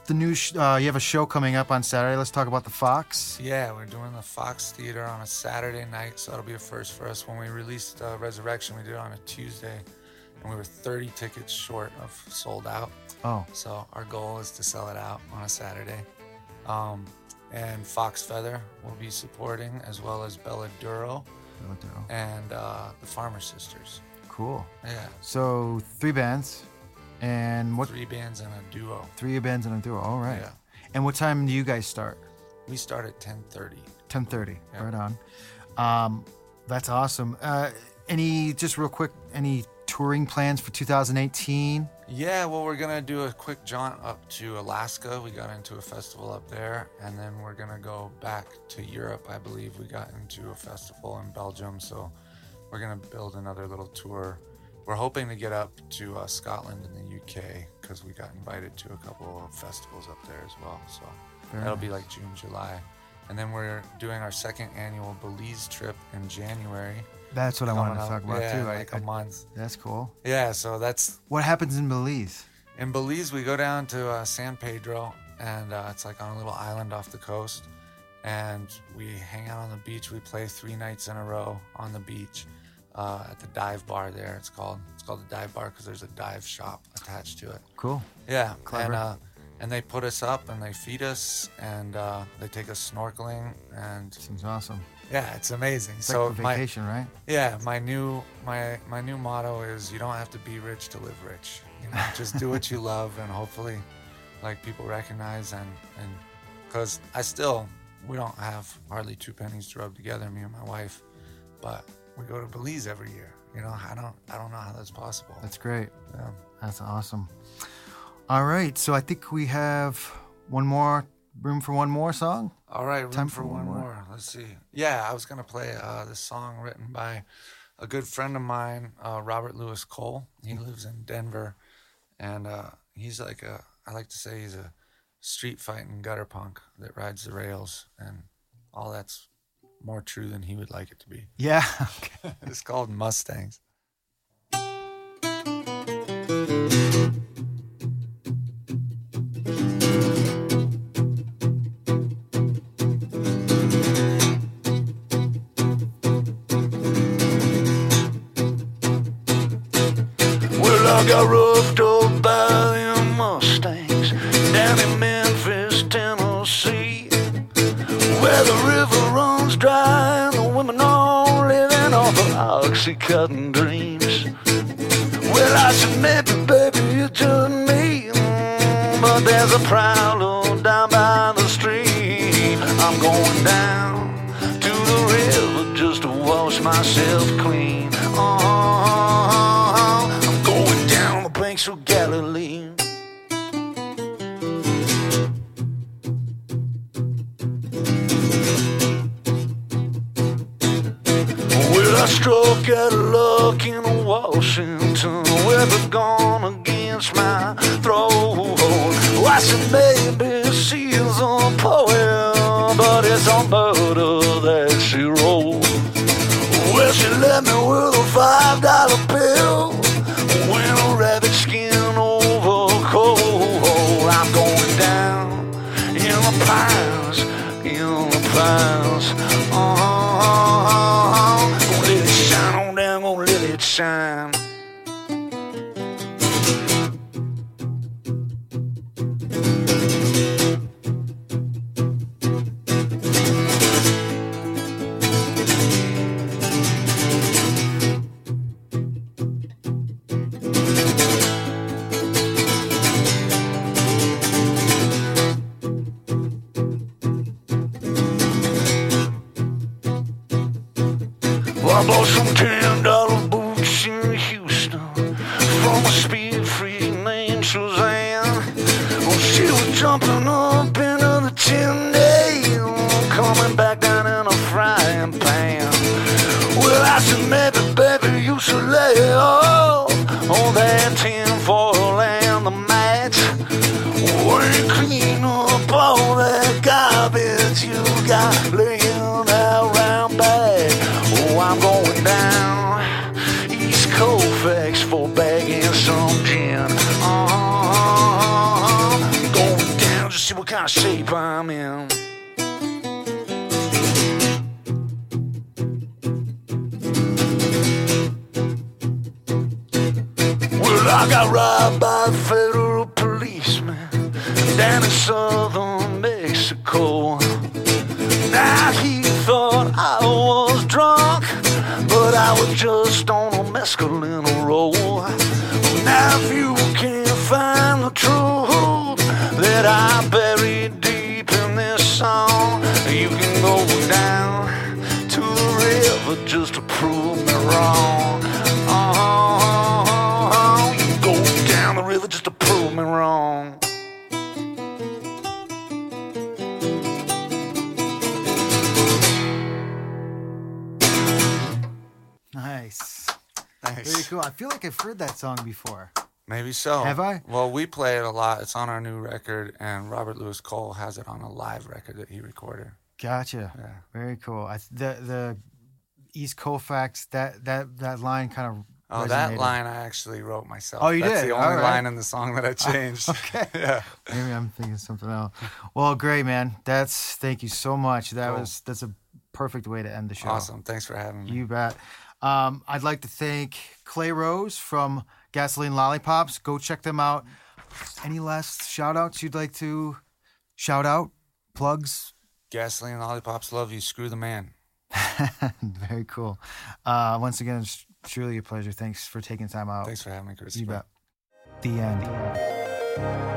the 0.07 0.13
new 0.13 0.33
sh- 0.33 0.55
uh, 0.55 0.77
you 0.79 0.85
have 0.87 0.95
a 0.95 0.99
show 1.01 1.25
coming 1.25 1.55
up 1.55 1.69
on 1.71 1.83
Saturday. 1.83 2.15
Let's 2.15 2.31
talk 2.31 2.47
about 2.47 2.63
the 2.63 2.69
Fox. 2.69 3.37
Yeah, 3.41 3.71
we're 3.73 3.85
doing 3.85 4.13
the 4.13 4.21
Fox 4.21 4.71
Theater 4.71 5.03
on 5.03 5.21
a 5.21 5.25
Saturday 5.27 5.85
night, 5.91 6.17
so 6.19 6.31
that'll 6.31 6.45
be 6.45 6.53
a 6.53 6.59
first 6.59 6.93
for 6.93 7.07
us. 7.07 7.27
When 7.27 7.37
we 7.37 7.47
released 7.49 8.01
uh, 8.01 8.17
Resurrection, 8.17 8.75
we 8.77 8.83
did 8.83 8.93
it 8.93 8.97
on 8.97 9.11
a 9.11 9.17
Tuesday, 9.25 9.79
and 10.41 10.49
we 10.49 10.55
were 10.55 10.63
30 10.63 11.11
tickets 11.15 11.51
short 11.51 11.91
of 12.01 12.11
sold 12.29 12.67
out. 12.67 12.91
Oh, 13.23 13.45
So 13.53 13.85
our 13.93 14.05
goal 14.05 14.39
is 14.39 14.51
to 14.51 14.63
sell 14.63 14.87
it 14.89 14.97
out 14.97 15.19
on 15.33 15.43
a 15.43 15.49
Saturday. 15.49 15.99
Um, 16.67 17.05
and 17.51 17.85
Fox 17.85 18.21
Feather 18.23 18.61
will 18.83 18.95
be 18.99 19.09
supporting, 19.09 19.81
as 19.85 20.01
well 20.01 20.23
as 20.23 20.37
Bella 20.37 20.69
Duro 20.79 21.23
and 22.09 22.53
uh, 22.53 22.89
the 23.01 23.05
Farmer 23.07 23.39
Sisters. 23.39 24.01
cool. 24.29 24.65
Yeah, 24.85 25.07
So 25.21 25.81
three 25.99 26.11
bands, 26.11 26.63
and 27.21 27.77
what 27.77 27.89
three 27.89 28.05
bands 28.05 28.41
and 28.41 28.51
a 28.53 28.73
duo. 28.73 29.07
three 29.15 29.39
bands 29.39 29.65
and 29.65 29.75
a 29.77 29.81
duo. 29.81 29.99
All 29.99 30.19
right. 30.19 30.39
Yeah. 30.41 30.51
And 30.93 31.03
what 31.03 31.15
time 31.15 31.45
do 31.45 31.51
you 31.51 31.63
guys 31.63 31.85
start? 31.85 32.17
We 32.67 32.77
start 32.77 33.05
at 33.05 33.19
10:30. 33.19 33.77
Ten 34.09 34.25
thirty. 34.25 34.57
Yeah. 34.73 34.83
Right 34.83 34.93
on. 34.93 35.17
Um, 35.77 36.25
that's 36.67 36.89
awesome. 36.89 37.37
Uh, 37.41 37.71
any 38.09 38.53
just 38.53 38.77
real 38.77 38.89
quick? 38.89 39.11
Any 39.33 39.65
touring 39.85 40.25
plans 40.25 40.59
for 40.61 40.71
2018? 40.71 41.87
Yeah, 42.09 42.45
well, 42.45 42.63
we're 42.63 42.75
gonna 42.75 43.01
do 43.01 43.23
a 43.23 43.33
quick 43.33 43.63
jaunt 43.65 44.01
up 44.03 44.27
to 44.29 44.57
Alaska. 44.59 45.19
We 45.21 45.31
got 45.31 45.49
into 45.49 45.75
a 45.75 45.81
festival 45.81 46.31
up 46.31 46.47
there, 46.49 46.89
and 47.01 47.17
then 47.17 47.37
we're 47.41 47.53
gonna 47.53 47.79
go 47.79 48.11
back 48.21 48.47
to 48.69 48.83
Europe. 48.83 49.27
I 49.29 49.37
believe 49.37 49.77
we 49.79 49.85
got 49.87 50.11
into 50.21 50.49
a 50.51 50.55
festival 50.55 51.19
in 51.19 51.31
Belgium, 51.31 51.79
so 51.79 52.11
we're 52.71 52.79
gonna 52.79 52.95
build 53.11 53.35
another 53.35 53.67
little 53.67 53.87
tour. 53.87 54.39
We're 54.87 54.95
hoping 54.95 55.27
to 55.27 55.35
get 55.35 55.51
up 55.51 55.73
to 55.89 56.15
uh, 56.15 56.27
Scotland 56.27 56.85
and 56.85 56.95
the 56.95 57.17
UK 57.17 57.43
because 57.81 58.05
we 58.05 58.13
got 58.13 58.33
invited 58.33 58.77
to 58.77 58.93
a 58.93 58.97
couple 58.97 59.43
of 59.43 59.53
festivals 59.53 60.07
up 60.09 60.17
there 60.25 60.41
as 60.45 60.53
well. 60.63 60.79
So 60.87 61.01
Very 61.51 61.61
that'll 61.61 61.75
be 61.75 61.89
like 61.89 62.07
June, 62.09 62.31
July, 62.33 62.79
and 63.27 63.37
then 63.37 63.51
we're 63.51 63.81
doing 63.99 64.21
our 64.21 64.31
second 64.31 64.69
annual 64.77 65.17
Belize 65.19 65.67
trip 65.67 65.97
in 66.13 66.25
January. 66.29 66.95
That's 67.33 67.59
what 67.59 67.69
I 67.69 67.73
wanted 67.73 67.95
to 67.95 67.99
coming 67.99 68.11
talk 68.11 68.23
about 68.23 68.41
yeah, 68.41 68.59
too. 68.61 68.65
Like 68.65 68.93
I- 68.93 68.99
a 68.99 69.01
month. 69.01 69.45
that's 69.53 69.75
cool. 69.75 70.09
Yeah, 70.23 70.53
so 70.53 70.79
that's 70.79 71.19
What 71.27 71.43
happens 71.43 71.77
in 71.77 71.89
Belize? 71.89 72.45
in 72.79 72.93
Belize, 72.93 73.33
we 73.33 73.43
go 73.43 73.57
down 73.57 73.87
to 73.87 74.07
uh, 74.07 74.23
San 74.23 74.55
Pedro, 74.55 75.13
and 75.41 75.73
uh, 75.73 75.89
it's 75.91 76.05
like 76.05 76.21
on 76.21 76.31
a 76.31 76.37
little 76.37 76.53
island 76.53 76.93
off 76.93 77.11
the 77.11 77.17
coast. 77.17 77.65
And 78.23 78.67
we 78.95 79.07
hang 79.17 79.49
out 79.49 79.59
on 79.59 79.69
the 79.69 79.77
beach. 79.77 80.11
We 80.11 80.19
play 80.21 80.47
three 80.47 80.75
nights 80.77 81.09
in 81.09 81.17
a 81.17 81.23
row 81.23 81.59
on 81.75 81.91
the 81.91 81.99
beach 81.99 82.45
uh, 82.97 83.27
at 83.31 83.39
the 83.39 83.47
dive 83.47 83.85
bar 83.87 84.11
there. 84.11 84.35
It's 84.37 84.49
called 84.49 84.79
it's 84.93 85.03
called 85.03 85.21
the 85.27 85.35
dive 85.35 85.53
bar 85.53 85.69
because 85.69 85.85
there's 85.85 86.03
a 86.03 86.07
dive 86.07 86.45
shop 86.45 86.85
attached 86.95 87.39
to 87.39 87.49
it. 87.51 87.59
Cool. 87.75 88.01
Yeah, 88.27 88.55
Clever. 88.63 88.85
and 88.85 88.95
uh, 88.95 89.15
and 89.59 89.71
they 89.71 89.81
put 89.81 90.03
us 90.03 90.21
up 90.23 90.49
and 90.49 90.61
they 90.61 90.73
feed 90.73 91.01
us 91.01 91.49
and 91.59 91.95
uh, 91.95 92.23
they 92.39 92.47
take 92.47 92.69
us 92.69 92.91
snorkeling 92.93 93.53
and 93.75 94.13
Seems 94.13 94.43
awesome. 94.43 94.79
yeah, 95.11 95.33
it's 95.35 95.51
amazing. 95.51 95.95
It's 95.97 96.05
so 96.07 96.27
like 96.27 96.39
a 96.39 96.41
my 96.41 96.53
vacation, 96.55 96.85
right? 96.85 97.07
yeah, 97.27 97.57
my 97.63 97.79
new 97.79 98.21
my 98.45 98.77
my 98.89 99.01
new 99.01 99.17
motto 99.17 99.61
is 99.61 99.91
you 99.91 99.99
don't 99.99 100.13
have 100.15 100.29
to 100.31 100.39
be 100.39 100.59
rich 100.59 100.89
to 100.89 100.97
live 100.99 101.17
rich. 101.23 101.61
You 101.83 101.89
know, 101.91 102.03
just 102.15 102.37
do 102.39 102.49
what 102.49 102.69
you 102.71 102.79
love, 102.93 103.17
and 103.19 103.29
hopefully, 103.29 103.77
like 104.43 104.61
people 104.63 104.85
recognize 104.85 105.53
and 105.53 105.69
and 106.01 106.09
because 106.67 106.99
I 107.15 107.21
still 107.21 107.67
we 108.07 108.15
don't 108.17 108.35
have 108.37 108.65
hardly 108.89 109.15
two 109.15 109.33
pennies 109.33 109.67
to 109.69 109.79
rub 109.79 109.95
together, 109.95 110.29
me 110.29 110.41
and 110.41 110.51
my 110.51 110.63
wife, 110.63 111.01
but 111.61 111.83
we 112.17 112.25
go 112.25 112.39
to 112.41 112.47
Belize 112.47 112.87
every 112.87 113.11
year. 113.11 113.33
You 113.55 113.61
know, 113.61 113.69
I 113.69 113.93
don't 113.95 114.15
I 114.31 114.37
don't 114.37 114.51
know 114.51 114.57
how 114.57 114.73
that's 114.73 114.91
possible. 114.91 115.35
That's 115.41 115.57
great. 115.57 115.89
yeah. 116.13 116.29
That's 116.61 116.81
awesome. 116.81 117.27
All 118.29 118.45
right, 118.45 118.77
so 118.77 118.93
I 118.93 118.99
think 118.99 119.31
we 119.31 119.45
have 119.45 119.97
one 120.49 120.65
more 120.65 121.05
room 121.41 121.61
for 121.61 121.71
one 121.73 121.89
more 121.89 122.11
song. 122.11 122.51
All 122.69 122.85
right, 122.85 123.01
room 123.03 123.11
Time 123.11 123.27
for, 123.29 123.41
for 123.41 123.47
one 123.47 123.65
more. 123.65 123.75
more. 123.75 124.05
Let's 124.11 124.25
see. 124.25 124.45
Yeah, 124.73 125.05
I 125.09 125.13
was 125.13 125.25
gonna 125.25 125.43
play 125.43 125.75
uh, 125.81 126.05
this 126.05 126.19
song 126.19 126.57
written 126.59 126.87
by 126.91 127.23
a 127.79 127.87
good 127.87 128.05
friend 128.07 128.35
of 128.35 128.41
mine, 128.41 128.93
uh, 129.01 129.21
Robert 129.23 129.55
Lewis 129.55 129.85
Cole. 129.85 130.27
He 130.43 130.55
lives 130.55 130.83
in 130.85 131.03
Denver, 131.05 131.55
and 132.19 132.47
uh, 132.47 132.71
he's 132.93 133.19
like 133.19 133.43
a. 133.43 133.63
I 133.85 133.93
like 133.93 134.09
to 134.09 134.17
say 134.17 134.41
he's 134.41 134.55
a 134.55 134.73
street 135.21 135.59
fighting 135.61 136.01
gutter 136.01 136.25
punk 136.25 136.59
that 136.79 136.97
rides 136.97 137.23
the 137.23 137.31
rails, 137.33 137.87
and 137.97 138.23
all 138.73 138.91
that's 138.91 139.26
more 139.83 140.01
true 140.01 140.27
than 140.27 140.43
he 140.43 140.55
would 140.55 140.71
like 140.71 140.91
it 140.91 140.99
to 140.99 141.09
be. 141.09 141.27
Yeah. 141.37 141.63
Okay. 141.97 142.35
it's 142.43 142.61
called 142.61 142.89
Mustangs. 142.89 143.59
Well, 160.59 160.87
I 160.87 161.07
got 161.07 161.29
roughed 161.29 161.79
up. 161.79 161.86
Oxycontin 172.87 173.51
dreams. 173.51 174.25
Well, 175.33 175.57
I 175.57 175.71
said, 175.73 176.01
maybe, 176.01 176.45
baby, 176.45 177.01
it's 177.01 177.19
just 177.19 177.51
me, 177.51 178.09
mm, 178.13 179.01
but 179.01 179.19
there's 179.21 179.53
a 179.53 179.59
problem 179.59 179.96
Struck 202.27 202.67
out 202.77 202.91
of 202.91 202.99
luck 202.99 203.65
in 203.65 204.03
Washington 204.03 205.23
with 205.47 205.85
a 205.85 205.87
gun 205.89 206.43
against 206.55 207.15
my 207.15 207.55
throat. 207.81 208.59
I 209.25 209.39
said 209.39 209.71
maybe 209.71 210.51
she's 210.51 211.21
a 211.21 211.36
Well, 311.17 311.31
I've 354.67 354.79
heard 354.79 354.99
that 354.99 355.17
song 355.17 355.37
before. 355.43 355.91
Maybe 356.27 356.51
so. 356.51 356.83
Have 356.83 356.99
I? 356.99 357.21
Well, 357.27 357.49
we 357.49 357.65
play 357.65 357.97
it 357.97 358.03
a 358.03 358.09
lot. 358.09 358.41
It's 358.41 358.55
on 358.55 358.69
our 358.69 358.81
new 358.81 358.99
record, 358.99 359.55
and 359.61 359.89
Robert 359.89 360.17
Lewis 360.17 360.41
Cole 360.41 360.73
has 360.73 360.97
it 360.97 361.07
on 361.07 361.21
a 361.21 361.31
live 361.31 361.67
record 361.67 361.95
that 361.97 362.09
he 362.09 362.19
recorded. 362.19 362.71
Gotcha. 363.01 363.53
Yeah. 363.57 363.69
Very 363.93 364.17
cool. 364.17 364.45
I, 364.45 364.57
the 364.71 364.97
the 365.01 365.37
East 366.13 366.35
Colfax 366.35 367.05
that 367.11 367.45
that 367.45 367.77
that 367.77 368.01
line 368.01 368.27
kind 368.29 368.47
of 368.57 368.65
Oh, 368.89 369.05
that 369.05 369.35
line 369.37 369.65
I 369.65 369.75
actually 369.85 370.21
wrote 370.21 370.47
myself. 370.47 370.81
Oh, 370.81 370.89
you 370.89 371.01
That's 371.03 371.21
did? 371.21 371.29
the 371.31 371.35
only 371.35 371.55
right. 371.57 371.61
line 371.61 371.85
in 371.85 371.95
the 371.95 372.03
song 372.03 372.35
that 372.35 372.45
I 372.45 372.53
changed. 372.71 373.09
Okay. 373.09 373.45
yeah. 373.55 373.81
Maybe 374.09 374.31
I'm 374.31 374.47
thinking 374.49 374.77
something 374.77 375.09
else. 375.09 375.33
Well, 375.73 375.93
great, 375.95 376.25
man. 376.25 376.55
That's 376.63 377.15
thank 377.15 377.43
you 377.43 377.49
so 377.49 377.75
much. 377.75 378.11
That 378.11 378.29
Cool. 378.29 378.39
was 378.39 378.61
that's 378.61 378.83
a 378.83 378.91
perfect 379.33 379.67
way 379.67 379.83
to 379.83 379.93
end 379.93 380.09
the 380.09 380.15
show. 380.15 380.29
Awesome. 380.29 380.63
Thanks 380.63 380.85
for 380.85 380.95
having 380.95 381.25
me. 381.25 381.31
You 381.31 381.47
bet. 381.47 381.75
Um, 382.21 382.63
I'd 382.67 382.83
like 382.83 383.01
to 383.01 383.07
thank 383.07 383.57
Clay 383.83 384.11
Rose 384.11 384.57
from 384.57 385.03
Gasoline 385.31 385.75
Lollipops. 385.75 386.39
Go 386.39 386.57
check 386.57 386.81
them 386.81 386.99
out. 386.99 387.25
Any 388.03 388.19
last 388.19 388.69
shout 388.69 388.97
outs 388.97 389.21
you'd 389.21 389.35
like 389.35 389.53
to 389.53 389.97
shout 390.55 390.85
out? 390.85 391.11
Plugs? 391.53 392.13
Gasoline 392.49 392.99
Lollipops 392.99 393.51
love 393.51 393.71
you. 393.71 393.81
Screw 393.81 394.09
the 394.09 394.15
man. 394.15 394.53
Very 395.61 396.05
cool. 396.05 396.39
Uh, 396.85 397.17
once 397.21 397.41
again, 397.41 397.59
it's 397.59 397.85
truly 398.05 398.37
a 398.37 398.43
pleasure. 398.43 398.71
Thanks 398.71 399.05
for 399.05 399.21
taking 399.21 399.47
time 399.47 399.69
out. 399.69 399.85
Thanks 399.85 400.01
for 400.01 400.09
having 400.09 400.29
me, 400.29 400.35
Chris. 400.35 400.55
You 400.55 400.65
bet. 400.65 400.85
The 401.61 401.69
end. 401.69 402.01
The 402.01 402.11
end. 403.01 403.27